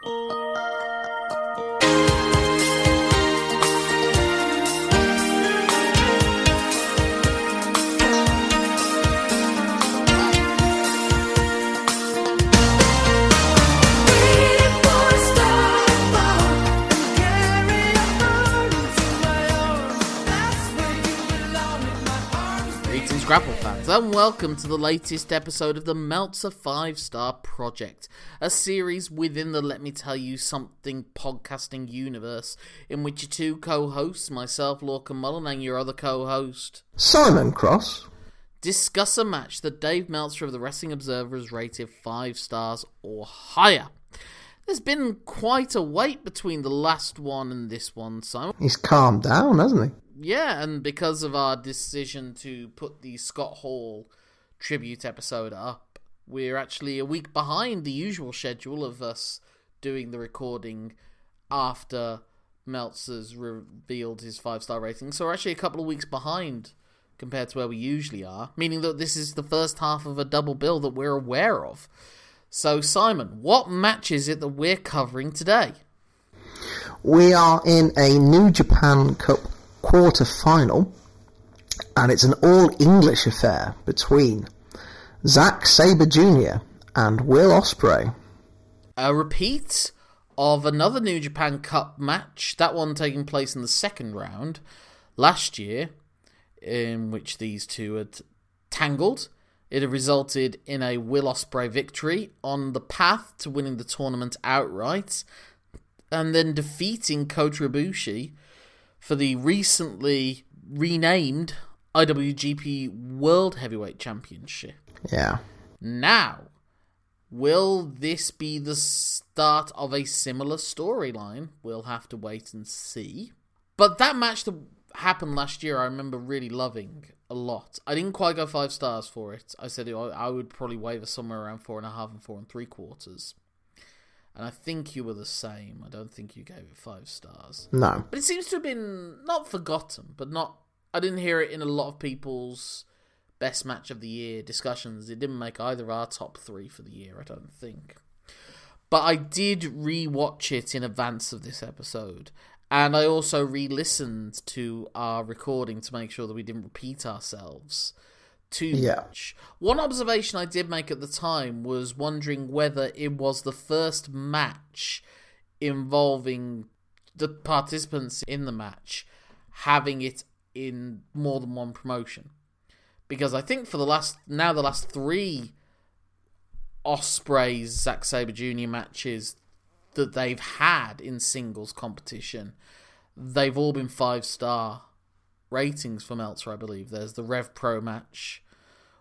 Greetings, 0.00 0.37
Grapple 23.28 23.52
fans, 23.56 23.86
and 23.90 24.14
welcome 24.14 24.56
to 24.56 24.66
the 24.66 24.78
latest 24.78 25.34
episode 25.34 25.76
of 25.76 25.84
the 25.84 25.94
Meltzer 25.94 26.50
5 26.50 26.98
Star 26.98 27.34
Project, 27.34 28.08
a 28.40 28.48
series 28.48 29.10
within 29.10 29.52
the 29.52 29.60
Let 29.60 29.82
Me 29.82 29.90
Tell 29.90 30.16
You 30.16 30.38
Something 30.38 31.04
podcasting 31.14 31.92
universe, 31.92 32.56
in 32.88 33.02
which 33.02 33.20
your 33.20 33.28
two 33.28 33.58
co 33.58 33.90
hosts, 33.90 34.30
myself, 34.30 34.80
Lorcan 34.80 35.16
Mullen, 35.16 35.46
and 35.46 35.62
your 35.62 35.76
other 35.76 35.92
co 35.92 36.24
host, 36.24 36.84
Simon 36.96 37.52
Cross. 37.52 38.08
discuss 38.62 39.18
a 39.18 39.26
match 39.26 39.60
that 39.60 39.78
Dave 39.78 40.08
Meltzer 40.08 40.46
of 40.46 40.52
the 40.52 40.58
Wrestling 40.58 40.92
Observer 40.92 41.36
has 41.36 41.52
rated 41.52 41.90
5 41.90 42.38
stars 42.38 42.86
or 43.02 43.26
higher. 43.26 43.88
There's 44.64 44.80
been 44.80 45.16
quite 45.26 45.74
a 45.74 45.82
wait 45.82 46.24
between 46.24 46.62
the 46.62 46.70
last 46.70 47.18
one 47.18 47.52
and 47.52 47.68
this 47.68 47.94
one, 47.94 48.22
Simon. 48.22 48.54
He's 48.58 48.76
calmed 48.76 49.24
down, 49.24 49.58
hasn't 49.58 49.92
he? 49.92 50.00
Yeah, 50.20 50.60
and 50.60 50.82
because 50.82 51.22
of 51.22 51.36
our 51.36 51.56
decision 51.56 52.34
to 52.34 52.68
put 52.70 53.02
the 53.02 53.16
Scott 53.18 53.58
Hall 53.58 54.10
tribute 54.58 55.04
episode 55.04 55.52
up, 55.52 56.00
we're 56.26 56.56
actually 56.56 56.98
a 56.98 57.04
week 57.04 57.32
behind 57.32 57.84
the 57.84 57.92
usual 57.92 58.32
schedule 58.32 58.84
of 58.84 59.00
us 59.00 59.40
doing 59.80 60.10
the 60.10 60.18
recording 60.18 60.94
after 61.52 62.22
Meltzer's 62.66 63.36
revealed 63.36 64.22
his 64.22 64.38
five 64.38 64.64
star 64.64 64.80
rating. 64.80 65.12
So 65.12 65.24
we're 65.24 65.34
actually 65.34 65.52
a 65.52 65.56
couple 65.56 65.80
of 65.80 65.86
weeks 65.86 66.04
behind 66.04 66.72
compared 67.16 67.50
to 67.50 67.58
where 67.58 67.68
we 67.68 67.76
usually 67.76 68.24
are, 68.24 68.50
meaning 68.56 68.80
that 68.80 68.98
this 68.98 69.16
is 69.16 69.34
the 69.34 69.42
first 69.44 69.78
half 69.78 70.04
of 70.04 70.18
a 70.18 70.24
double 70.24 70.56
bill 70.56 70.80
that 70.80 70.94
we're 70.94 71.16
aware 71.16 71.64
of. 71.64 71.88
So, 72.50 72.80
Simon, 72.80 73.38
what 73.40 73.70
match 73.70 74.10
is 74.10 74.28
it 74.28 74.40
that 74.40 74.48
we're 74.48 74.76
covering 74.76 75.30
today? 75.30 75.74
We 77.04 77.32
are 77.34 77.62
in 77.64 77.92
a 77.96 78.18
New 78.18 78.50
Japan 78.50 79.14
Cup 79.14 79.40
quarter 79.88 80.26
final, 80.26 80.92
and 81.96 82.12
it's 82.12 82.22
an 82.22 82.34
all 82.42 82.70
English 82.78 83.26
affair 83.26 83.74
between 83.86 84.46
Zack 85.26 85.64
Sabre 85.64 86.04
Jr. 86.04 86.58
and 86.94 87.22
Will 87.22 87.48
Ospreay. 87.48 88.14
a 88.98 89.14
repeat 89.14 89.90
of 90.36 90.66
another 90.66 91.00
New 91.00 91.18
Japan 91.18 91.60
Cup 91.60 91.98
match, 91.98 92.56
that 92.58 92.74
one 92.74 92.94
taking 92.94 93.24
place 93.24 93.56
in 93.56 93.62
the 93.62 93.66
second 93.68 94.14
round 94.14 94.60
last 95.16 95.58
year, 95.58 95.88
in 96.60 97.10
which 97.10 97.38
these 97.38 97.66
two 97.66 97.94
had 97.94 98.20
tangled. 98.68 99.30
It 99.70 99.80
had 99.80 99.90
resulted 99.90 100.60
in 100.66 100.82
a 100.82 100.98
Will 100.98 101.24
Ospreay 101.24 101.70
victory 101.70 102.32
on 102.44 102.74
the 102.74 102.80
path 102.80 103.32
to 103.38 103.48
winning 103.48 103.78
the 103.78 103.84
tournament 103.84 104.36
outright, 104.44 105.24
and 106.12 106.34
then 106.34 106.52
defeating 106.52 107.26
Kota 107.26 107.66
Ibushi 107.66 108.32
for 108.98 109.14
the 109.14 109.36
recently 109.36 110.44
renamed 110.68 111.54
IWGP 111.94 113.16
World 113.16 113.56
Heavyweight 113.56 113.98
Championship. 113.98 114.74
Yeah. 115.10 115.38
Now, 115.80 116.42
will 117.30 117.82
this 117.82 118.30
be 118.30 118.58
the 118.58 118.74
start 118.76 119.70
of 119.74 119.94
a 119.94 120.04
similar 120.04 120.56
storyline? 120.56 121.48
We'll 121.62 121.82
have 121.82 122.08
to 122.10 122.16
wait 122.16 122.52
and 122.52 122.66
see. 122.66 123.32
But 123.76 123.98
that 123.98 124.16
match 124.16 124.44
that 124.44 124.58
happened 124.96 125.34
last 125.34 125.62
year, 125.62 125.78
I 125.78 125.84
remember 125.84 126.18
really 126.18 126.48
loving 126.48 127.04
a 127.30 127.34
lot. 127.34 127.78
I 127.86 127.94
didn't 127.94 128.12
quite 128.12 128.36
go 128.36 128.46
five 128.46 128.72
stars 128.72 129.06
for 129.06 129.32
it. 129.34 129.54
I 129.58 129.68
said 129.68 129.88
I 129.88 130.28
would 130.28 130.50
probably 130.50 130.76
waver 130.76 131.06
somewhere 131.06 131.42
around 131.42 131.58
four 131.58 131.78
and 131.78 131.86
a 131.86 131.90
half 131.90 132.10
and 132.10 132.22
four 132.22 132.38
and 132.38 132.48
three 132.48 132.66
quarters. 132.66 133.34
And 134.34 134.46
I 134.46 134.50
think 134.50 134.94
you 134.94 135.02
were 135.02 135.14
the 135.14 135.24
same. 135.24 135.82
I 135.84 135.88
don't 135.88 136.12
think 136.12 136.36
you 136.36 136.44
gave 136.44 136.58
it 136.58 136.76
five 136.76 137.08
stars. 137.08 137.68
No. 137.72 138.04
But 138.08 138.20
it 138.20 138.24
seems 138.24 138.46
to 138.46 138.56
have 138.56 138.62
been 138.62 139.24
not 139.24 139.48
forgotten, 139.48 140.14
but 140.16 140.30
not. 140.30 140.56
I 140.94 141.00
didn't 141.00 141.18
hear 141.18 141.40
it 141.40 141.50
in 141.50 141.60
a 141.60 141.66
lot 141.66 141.88
of 141.88 141.98
people's 141.98 142.84
best 143.38 143.64
match 143.64 143.90
of 143.90 144.00
the 144.00 144.08
year 144.08 144.42
discussions. 144.42 145.10
It 145.10 145.18
didn't 145.18 145.38
make 145.38 145.60
either 145.60 145.90
our 145.90 146.06
top 146.06 146.38
three 146.38 146.68
for 146.68 146.82
the 146.82 146.90
year, 146.90 147.18
I 147.20 147.24
don't 147.24 147.52
think. 147.52 147.96
But 148.90 149.02
I 149.02 149.16
did 149.16 149.64
re-watch 149.64 150.50
it 150.50 150.74
in 150.74 150.82
advance 150.82 151.32
of 151.32 151.42
this 151.42 151.62
episode, 151.62 152.30
and 152.70 152.96
I 152.96 153.04
also 153.04 153.44
re-listened 153.44 154.40
to 154.46 154.88
our 154.94 155.22
recording 155.24 155.80
to 155.82 155.92
make 155.92 156.10
sure 156.10 156.26
that 156.26 156.34
we 156.34 156.42
didn't 156.42 156.62
repeat 156.62 157.04
ourselves 157.04 157.92
too 158.50 158.66
Yeah. 158.68 158.96
much. 158.96 159.36
One 159.58 159.78
observation 159.80 160.38
I 160.38 160.44
did 160.44 160.68
make 160.68 160.90
at 160.90 161.00
the 161.00 161.06
time 161.08 161.62
was 161.62 161.96
wondering 161.96 162.48
whether 162.48 162.90
it 162.94 163.12
was 163.12 163.42
the 163.42 163.52
first 163.52 164.08
match 164.10 165.02
involving 165.60 166.66
the 167.14 167.28
participants 167.28 168.22
in 168.28 168.44
the 168.44 168.52
match 168.52 169.06
having 169.62 170.02
it 170.02 170.22
in 170.54 171.02
more 171.12 171.40
than 171.40 171.54
one 171.54 171.72
promotion. 171.72 172.30
Because 173.08 173.34
I 173.34 173.40
think 173.40 173.66
for 173.66 173.76
the 173.76 173.86
last 173.86 174.16
now 174.26 174.52
the 174.52 174.62
last 174.62 174.90
three 174.90 175.52
Ospreays 176.84 177.66
Zack 177.68 178.04
Sabre 178.04 178.32
Jr. 178.32 178.68
matches 178.68 179.36
that 179.94 180.14
they've 180.14 180.38
had 180.38 181.00
in 181.00 181.18
singles 181.18 181.72
competition, 181.72 182.52
they've 183.16 183.58
all 183.58 183.72
been 183.72 183.88
five 183.88 184.24
star 184.24 184.84
ratings 185.50 186.04
for 186.04 186.16
Meltzer, 186.16 186.52
I 186.52 186.56
believe. 186.56 186.90
There's 186.90 187.14
the 187.14 187.22
Rev 187.22 187.54
Pro 187.54 187.80
match 187.80 188.42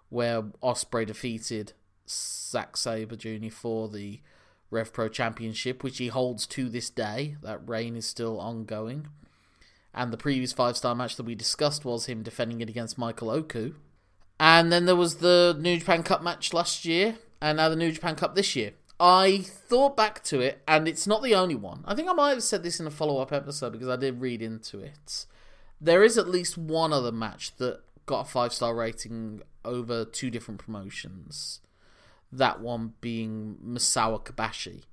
where 0.10 0.44
Ospreay 0.64 1.06
defeated 1.06 1.74
Zack 2.10 2.78
Sabre 2.78 3.16
Jr. 3.16 3.50
for 3.52 3.90
the 3.90 4.22
Rev 4.70 4.94
Pro 4.94 5.10
Championship, 5.10 5.84
which 5.84 5.98
he 5.98 6.08
holds 6.08 6.46
to 6.48 6.70
this 6.70 6.90
day. 6.90 7.38
That 7.42 7.68
reign 7.68 7.96
is 7.96 8.06
still 8.06 8.40
ongoing. 8.40 9.08
And 9.94 10.14
the 10.14 10.18
previous 10.18 10.54
five 10.54 10.78
star 10.78 10.96
match 10.96 11.16
that 11.16 11.26
we 11.26 11.36
discussed 11.36 11.86
was 11.86 12.06
him 12.06 12.24
defending 12.24 12.62
it 12.62 12.70
against 12.70 12.98
Michael 12.98 13.30
Oku. 13.30 13.74
And 14.40 14.72
then 14.72 14.86
there 14.86 14.96
was 14.96 15.16
the 15.16 15.58
New 15.60 15.78
Japan 15.80 16.04
Cup 16.04 16.22
match 16.22 16.54
last 16.54 16.86
year, 16.86 17.18
and 17.42 17.58
now 17.58 17.70
the 17.70 17.76
New 17.76 17.92
Japan 17.92 18.16
Cup 18.16 18.36
this 18.36 18.56
year. 18.56 18.74
I 19.00 19.40
thought 19.40 19.98
back 19.98 20.24
to 20.26 20.40
it, 20.40 20.62
and 20.68 20.88
it's 20.88 21.08
not 21.08 21.24
the 21.24 21.36
only 21.36 21.56
one. 21.56 21.84
I 21.86 21.96
think 21.96 22.10
I 22.10 22.14
might 22.14 22.32
have 22.32 22.44
said 22.44 22.64
this 22.64 22.80
in 22.80 22.88
a 22.88 22.92
follow 22.92 23.20
up 23.20 23.32
episode 23.32 23.72
because 23.72 23.90
I 23.90 23.96
did 23.96 24.22
read 24.22 24.42
into 24.42 24.80
it. 24.80 25.26
There 25.80 26.04
is 26.04 26.18
at 26.18 26.28
least 26.28 26.58
one 26.58 26.92
other 26.92 27.12
match 27.12 27.56
that 27.58 27.82
got 28.06 28.22
a 28.22 28.30
five 28.30 28.54
star 28.54 28.74
rating 28.74 29.42
over 29.64 30.06
two 30.06 30.32
different 30.32 30.60
promotions. 30.60 31.62
That 32.32 32.60
one 32.60 32.94
being 33.00 33.58
Misawa 33.64 34.24
Kobashi. 34.24 34.84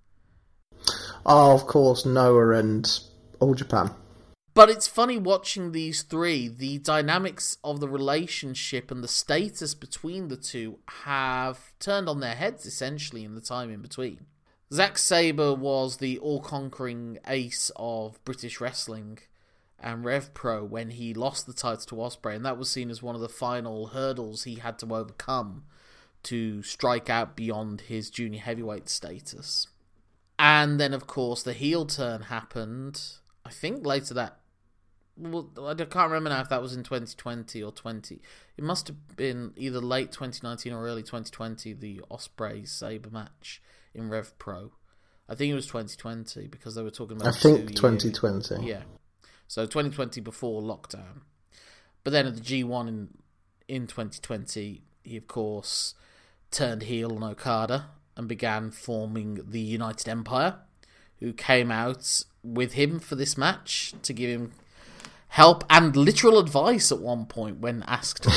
Oh, 1.24 1.54
of 1.54 1.66
course, 1.66 2.04
Noah 2.04 2.58
and 2.58 3.00
All 3.40 3.54
Japan. 3.54 3.90
But 4.52 4.70
it's 4.70 4.86
funny 4.86 5.18
watching 5.18 5.72
these 5.72 6.02
three. 6.02 6.46
The 6.46 6.78
dynamics 6.78 7.58
of 7.64 7.80
the 7.80 7.88
relationship 7.88 8.90
and 8.90 9.02
the 9.02 9.08
status 9.08 9.74
between 9.74 10.28
the 10.28 10.36
two 10.36 10.78
have 11.02 11.72
turned 11.80 12.08
on 12.08 12.20
their 12.20 12.36
heads 12.36 12.64
essentially 12.64 13.24
in 13.24 13.34
the 13.34 13.40
time 13.40 13.70
in 13.70 13.82
between. 13.82 14.26
Zack 14.72 14.96
Sabre 14.98 15.54
was 15.54 15.96
the 15.96 16.18
all 16.18 16.40
conquering 16.40 17.18
ace 17.26 17.72
of 17.74 18.24
British 18.24 18.60
wrestling 18.60 19.18
and 19.84 20.02
Rev 20.02 20.32
Pro 20.32 20.64
when 20.64 20.90
he 20.90 21.12
lost 21.12 21.46
the 21.46 21.52
title 21.52 21.84
to 21.86 21.94
Ospreay, 21.96 22.34
and 22.34 22.44
that 22.46 22.56
was 22.56 22.70
seen 22.70 22.90
as 22.90 23.02
one 23.02 23.14
of 23.14 23.20
the 23.20 23.28
final 23.28 23.88
hurdles 23.88 24.44
he 24.44 24.56
had 24.56 24.78
to 24.78 24.86
overcome 24.94 25.64
to 26.24 26.62
strike 26.62 27.10
out 27.10 27.36
beyond 27.36 27.82
his 27.82 28.08
junior 28.08 28.40
heavyweight 28.40 28.88
status. 28.88 29.68
And 30.38 30.80
then, 30.80 30.94
of 30.94 31.06
course, 31.06 31.42
the 31.42 31.52
heel 31.52 31.84
turn 31.84 32.22
happened. 32.22 33.00
I 33.44 33.50
think 33.50 33.84
later 33.84 34.14
that. 34.14 34.40
Well, 35.16 35.50
I 35.58 35.74
can't 35.74 36.10
remember 36.10 36.30
now 36.30 36.40
if 36.40 36.48
that 36.48 36.62
was 36.62 36.74
in 36.74 36.82
2020 36.82 37.62
or 37.62 37.70
20. 37.70 38.20
It 38.56 38.64
must 38.64 38.88
have 38.88 39.16
been 39.16 39.52
either 39.54 39.80
late 39.80 40.10
2019 40.10 40.72
or 40.72 40.86
early 40.86 41.02
2020. 41.02 41.74
The 41.74 42.00
Ospreay 42.10 42.66
Sabre 42.66 43.10
match 43.10 43.62
in 43.94 44.08
Rev 44.08 44.36
Pro. 44.38 44.72
I 45.28 45.34
think 45.34 45.52
it 45.52 45.54
was 45.54 45.66
2020 45.66 46.48
because 46.48 46.74
they 46.74 46.82
were 46.82 46.90
talking 46.90 47.18
about. 47.18 47.28
I 47.28 47.38
think 47.38 47.74
two-year- 47.74 47.98
2020. 48.08 48.66
Yeah. 48.66 48.82
So 49.54 49.66
2020 49.66 50.20
before 50.20 50.60
lockdown. 50.60 51.20
But 52.02 52.10
then 52.10 52.26
at 52.26 52.34
the 52.34 52.40
G1 52.40 52.88
in 52.88 53.08
in 53.68 53.86
2020, 53.86 54.82
he 55.04 55.16
of 55.16 55.28
course 55.28 55.94
turned 56.50 56.82
heel 56.82 57.14
on 57.14 57.22
Okada 57.22 57.90
and 58.16 58.26
began 58.26 58.72
forming 58.72 59.38
the 59.48 59.60
United 59.60 60.08
Empire, 60.08 60.56
who 61.20 61.32
came 61.32 61.70
out 61.70 62.24
with 62.42 62.72
him 62.72 62.98
for 62.98 63.14
this 63.14 63.38
match 63.38 63.94
to 64.02 64.12
give 64.12 64.28
him 64.28 64.50
help 65.28 65.62
and 65.70 65.94
literal 65.94 66.40
advice 66.40 66.90
at 66.90 66.98
one 66.98 67.24
point 67.24 67.58
when 67.58 67.84
asked. 67.86 68.26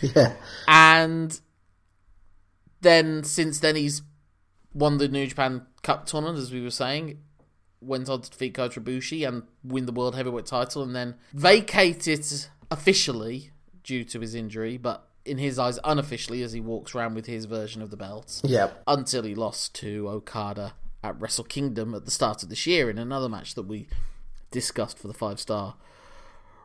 Yeah. 0.00 0.34
and 0.68 1.40
then 2.82 3.24
since 3.24 3.58
then 3.58 3.74
he's 3.74 4.02
won 4.72 4.98
the 4.98 5.08
New 5.08 5.26
Japan 5.26 5.66
Cup 5.82 6.06
tournament, 6.06 6.38
as 6.38 6.52
we 6.52 6.62
were 6.62 6.70
saying, 6.70 7.18
went 7.80 8.08
on 8.08 8.22
to 8.22 8.30
defeat 8.30 8.54
Kota 8.54 8.80
Ibushi 8.80 9.26
and 9.26 9.44
win 9.62 9.86
the 9.86 9.92
World 9.92 10.14
Heavyweight 10.14 10.46
title, 10.46 10.82
and 10.82 10.94
then 10.94 11.14
vacated 11.32 12.24
officially 12.70 13.50
due 13.82 14.04
to 14.04 14.20
his 14.20 14.34
injury, 14.34 14.76
but 14.76 15.08
in 15.24 15.38
his 15.38 15.58
eyes 15.58 15.78
unofficially 15.84 16.42
as 16.42 16.52
he 16.52 16.60
walks 16.60 16.94
around 16.94 17.14
with 17.14 17.26
his 17.26 17.44
version 17.44 17.82
of 17.82 17.90
the 17.90 17.96
belt. 17.96 18.40
Yep. 18.44 18.82
Until 18.86 19.22
he 19.22 19.34
lost 19.34 19.74
to 19.76 20.08
Okada 20.08 20.74
at 21.02 21.20
Wrestle 21.20 21.44
Kingdom 21.44 21.94
at 21.94 22.04
the 22.04 22.10
start 22.10 22.42
of 22.42 22.48
this 22.48 22.66
year 22.66 22.90
in 22.90 22.98
another 22.98 23.28
match 23.28 23.54
that 23.54 23.64
we 23.64 23.88
discussed 24.50 24.98
for 24.98 25.06
the 25.06 25.14
five 25.14 25.38
star 25.38 25.76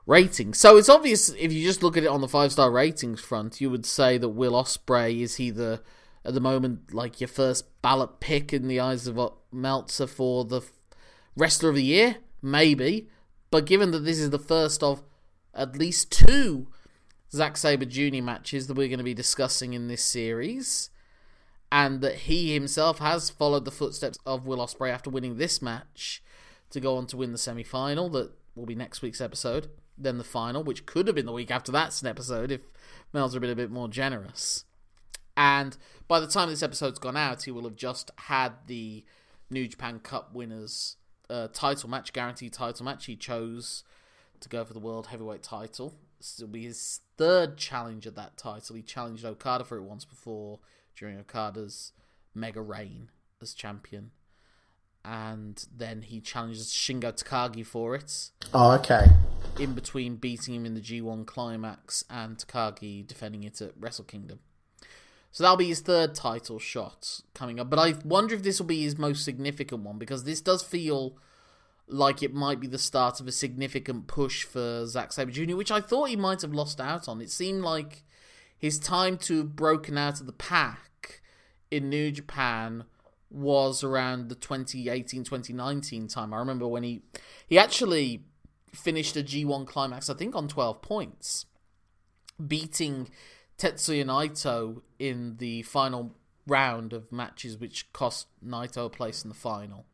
rating. 0.06 0.54
So 0.54 0.78
it's 0.78 0.90
obvious 0.90 1.30
if 1.30 1.52
you 1.54 1.64
just 1.64 1.84
look 1.84 1.98
at 1.98 2.04
it 2.04 2.08
on 2.08 2.22
the 2.22 2.28
five 2.28 2.52
star 2.52 2.72
ratings 2.72 3.22
front, 3.22 3.62
you 3.62 3.70
would 3.70 3.86
say 3.86 4.18
that 4.18 4.30
Will 4.30 4.54
Ospreay 4.54 5.22
is 5.22 5.40
either 5.40 5.82
at 6.26 6.34
the 6.34 6.42
moment 6.42 6.94
like 6.94 7.20
your 7.20 7.28
first 7.28 7.82
ballot 7.82 8.20
pick 8.20 8.54
in 8.54 8.68
the 8.68 8.80
eyes 8.80 9.08
of 9.08 9.20
uh, 9.20 9.30
Meltzer 9.52 10.08
for 10.08 10.46
the 10.46 10.62
wrestler 11.36 11.70
of 11.70 11.76
the 11.76 11.84
year, 11.84 12.18
maybe. 12.42 13.10
But 13.52 13.66
given 13.66 13.92
that 13.92 14.00
this 14.00 14.20
is 14.20 14.30
the 14.30 14.40
first 14.40 14.82
of 14.84 15.04
at 15.54 15.78
least 15.78 16.12
two 16.12 16.68
Zack 17.32 17.58
Sabre 17.58 17.86
Jr. 17.86 18.22
matches 18.22 18.68
that 18.68 18.76
we're 18.76 18.88
going 18.88 19.00
to 19.00 19.04
be 19.04 19.14
discussing 19.14 19.74
in 19.74 19.88
this 19.88 20.04
series, 20.04 20.90
and 21.72 22.02
that 22.02 22.16
he 22.16 22.54
himself 22.54 23.00
has 23.00 23.32
followed 23.32 23.66
the 23.66 23.72
footsteps 23.72 24.20
of 24.26 24.46
Will 24.46 24.60
Ospreay 24.60 24.92
after 24.92 25.10
winning 25.10 25.38
this 25.38 25.60
match 25.60 26.22
to 26.70 26.80
go 26.80 26.98
on 26.98 27.08
to 27.08 27.18
win 27.18 27.32
the 27.32 27.38
semi 27.38 27.64
final 27.64 28.10
that 28.10 28.32
will 28.56 28.68
be 28.68 28.76
next 28.76 29.02
week's 29.02 29.22
episode, 29.22 29.70
then 29.98 30.20
the 30.20 30.24
final, 30.24 30.64
which 30.64 30.86
could 30.86 31.08
have 31.08 31.16
been 31.16 31.26
the 31.26 31.32
week 31.32 31.50
after 31.50 31.72
that's 31.72 32.02
an 32.04 32.08
episode 32.08 32.52
if 32.52 32.62
Mel's 33.12 33.36
been 33.36 33.50
a 33.50 33.56
bit 33.56 33.72
more 33.72 33.88
generous. 33.88 34.66
And 35.36 35.76
by 36.08 36.20
the 36.20 36.28
time 36.28 36.50
this 36.50 36.62
episode's 36.62 37.00
gone 37.00 37.18
out, 37.18 37.44
he 37.44 37.52
will 37.52 37.64
have 37.64 37.76
just 37.76 38.12
had 38.18 38.54
the 38.68 39.04
New 39.50 39.68
Japan 39.68 40.00
Cup 40.00 40.36
winners 40.36 40.98
uh, 41.34 41.48
title 41.52 41.90
match, 41.90 42.14
guaranteed 42.14 42.54
title 42.54 42.86
match. 42.86 43.08
He 43.08 43.16
chose 43.16 43.84
to 44.40 44.48
go 44.48 44.64
for 44.64 44.74
the 44.74 44.80
World 44.80 45.08
Heavyweight 45.08 45.42
title. 45.42 45.96
This 46.20 46.38
will 46.40 46.48
be 46.48 46.64
his 46.64 47.02
third 47.18 47.58
challenge 47.58 48.06
at 48.06 48.16
that 48.16 48.38
title. 48.38 48.76
He 48.76 48.84
challenged 48.84 49.26
Okada 49.26 49.64
for 49.64 49.78
it 49.78 49.84
once 49.84 50.06
before 50.06 50.60
during 50.96 51.18
Okada's 51.18 51.92
mega 52.36 52.62
reign 52.62 53.10
as 53.42 53.54
champion. 53.54 54.12
And 55.04 55.66
then 55.76 56.04
he 56.04 56.22
challenges 56.22 56.72
Shingo 56.72 57.12
Takagi 57.12 57.66
for 57.66 57.96
it. 57.96 58.30
Oh, 58.54 58.72
okay. 58.76 59.08
In 59.60 59.74
between 59.74 60.16
beating 60.16 60.56
him 60.56 60.66
in 60.66 60.76
the 60.76 60.82
G1 60.82 61.26
climax 61.26 62.06
and 62.10 62.38
Takagi 62.38 63.06
defending 63.06 63.44
it 63.44 63.60
at 63.60 63.74
Wrestle 63.78 64.06
Kingdom. 64.06 64.40
So 65.34 65.44
that'll 65.44 65.58
be 65.58 65.68
his 65.68 65.82
third 65.82 66.14
title 66.14 66.60
shot 66.60 67.22
coming 67.34 67.60
up. 67.60 67.68
But 67.68 67.80
I 67.80 67.96
wonder 68.06 68.36
if 68.36 68.44
this 68.44 68.60
will 68.60 68.68
be 68.68 68.84
his 68.84 69.00
most 69.00 69.26
significant 69.26 69.82
one 69.82 69.98
because 69.98 70.24
this 70.24 70.42
does 70.42 70.62
feel 70.62 71.18
like 71.88 72.22
it 72.22 72.36
might 72.36 72.60
be 72.60 72.68
the 72.68 72.78
start 72.78 73.20
of 73.20 73.28
a 73.28 73.32
significant 73.32 74.06
push 74.06 74.44
for 74.44 74.86
Zack 74.86 75.12
Sabre 75.12 75.32
Jr., 75.32 75.56
which 75.56 75.72
I 75.72 75.82
thought 75.82 76.10
he 76.10 76.16
might 76.16 76.44
have 76.44 76.54
lost 76.54 76.80
out 76.80 77.10
on. 77.10 77.20
It 77.20 77.32
seemed 77.32 77.64
like 77.64 78.04
his 78.56 78.78
time 78.78 79.18
to 79.18 79.38
have 79.38 79.56
broken 79.56 79.98
out 79.98 80.20
of 80.20 80.28
the 80.28 80.34
pack 80.34 81.22
in 81.72 81.90
New 81.90 82.12
Japan 82.12 82.84
was 83.32 83.84
around 83.84 84.30
the 84.30 84.36
2018-2019 84.36 86.14
time. 86.14 86.32
I 86.32 86.38
remember 86.38 86.68
when 86.68 86.84
he 86.84 87.02
he 87.48 87.58
actually 87.58 88.24
finished 88.72 89.18
a 89.18 89.24
G1 89.24 89.66
climax, 89.66 90.12
I 90.12 90.14
think 90.14 90.36
on 90.36 90.48
12 90.48 90.84
points, 90.84 91.48
beating 92.46 93.10
Tetsuya 93.58 94.06
Naito 94.06 94.82
in 95.00 95.38
the 95.38 95.62
final 95.64 96.16
round 96.48 96.94
of 96.94 97.12
matches 97.12 97.58
which 97.58 97.92
cost 97.94 98.28
Naito 98.46 98.86
a 98.86 98.90
place 98.90 99.24
in 99.24 99.30
the 99.30 99.36
final. 99.36 99.86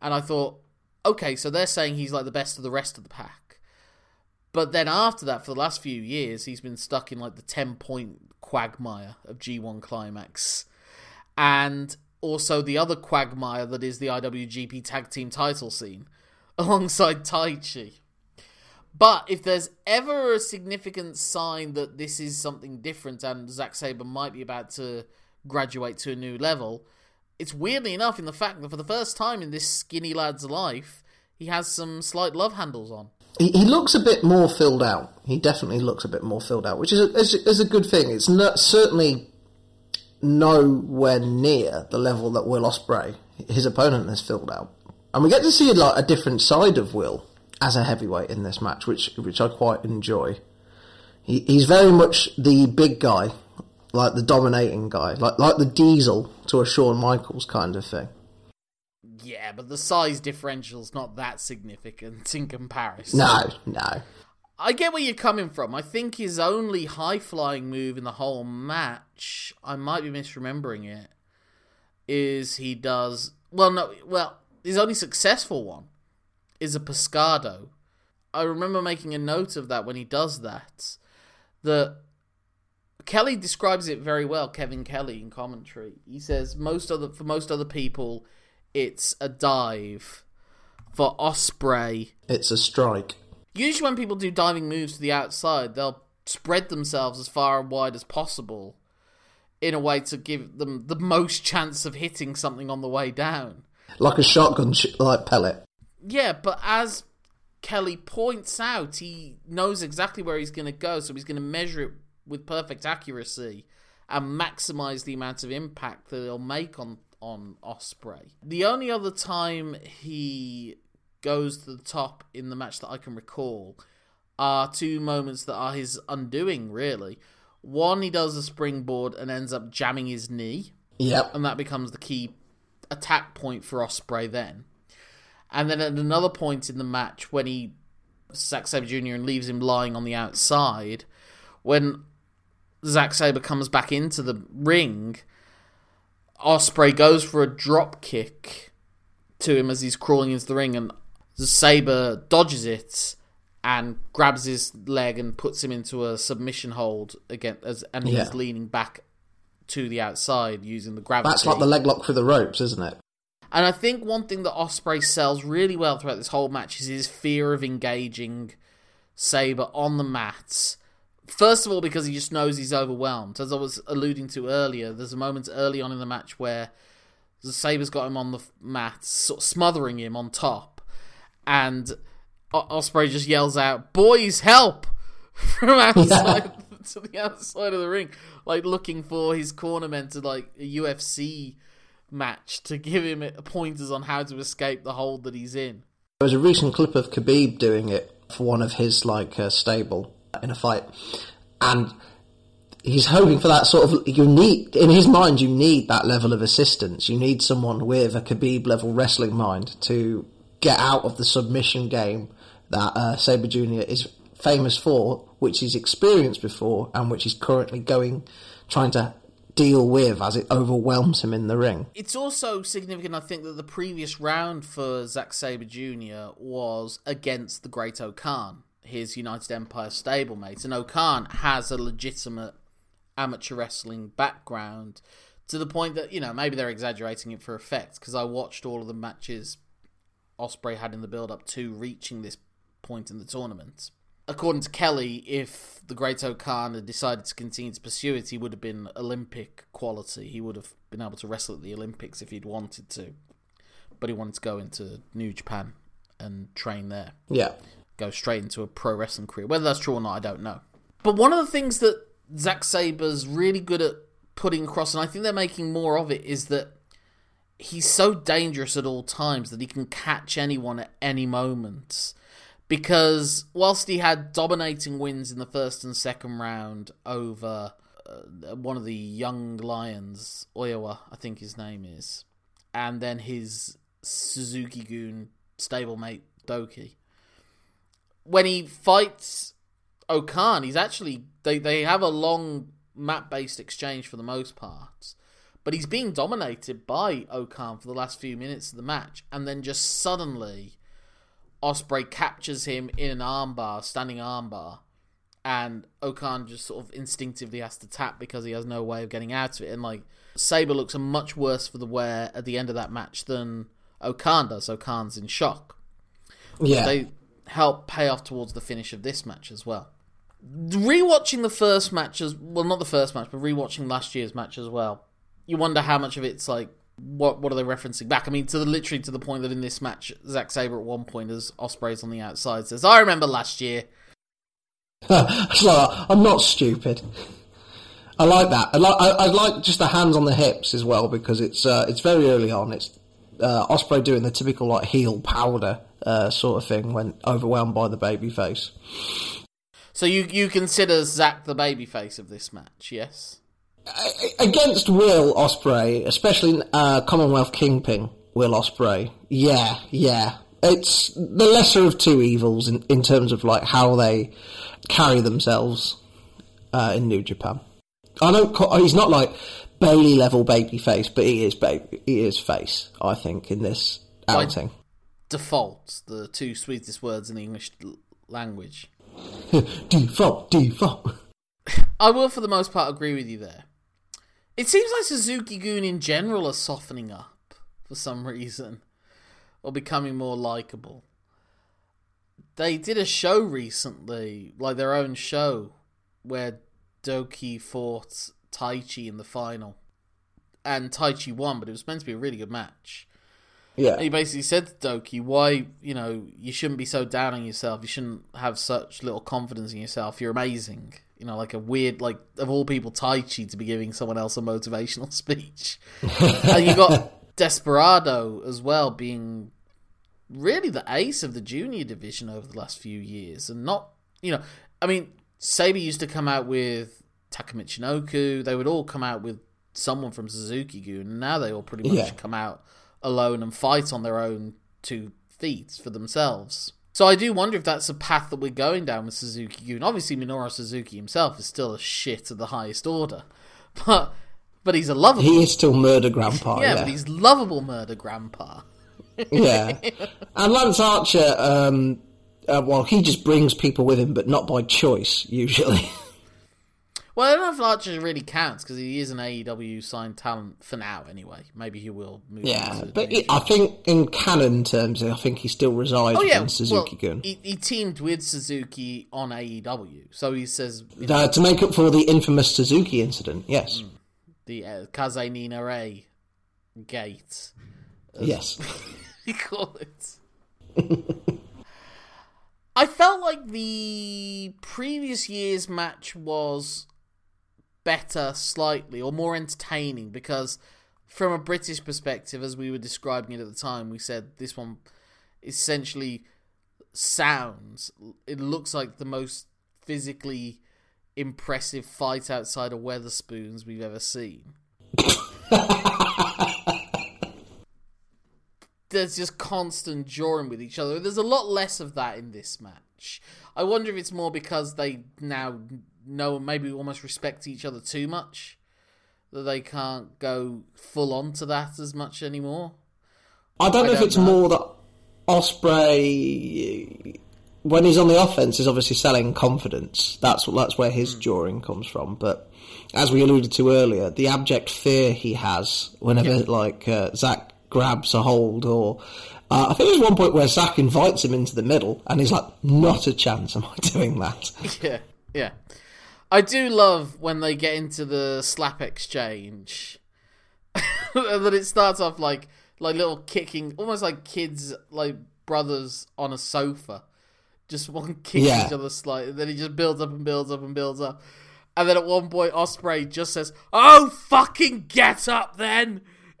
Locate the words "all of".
238.64-238.86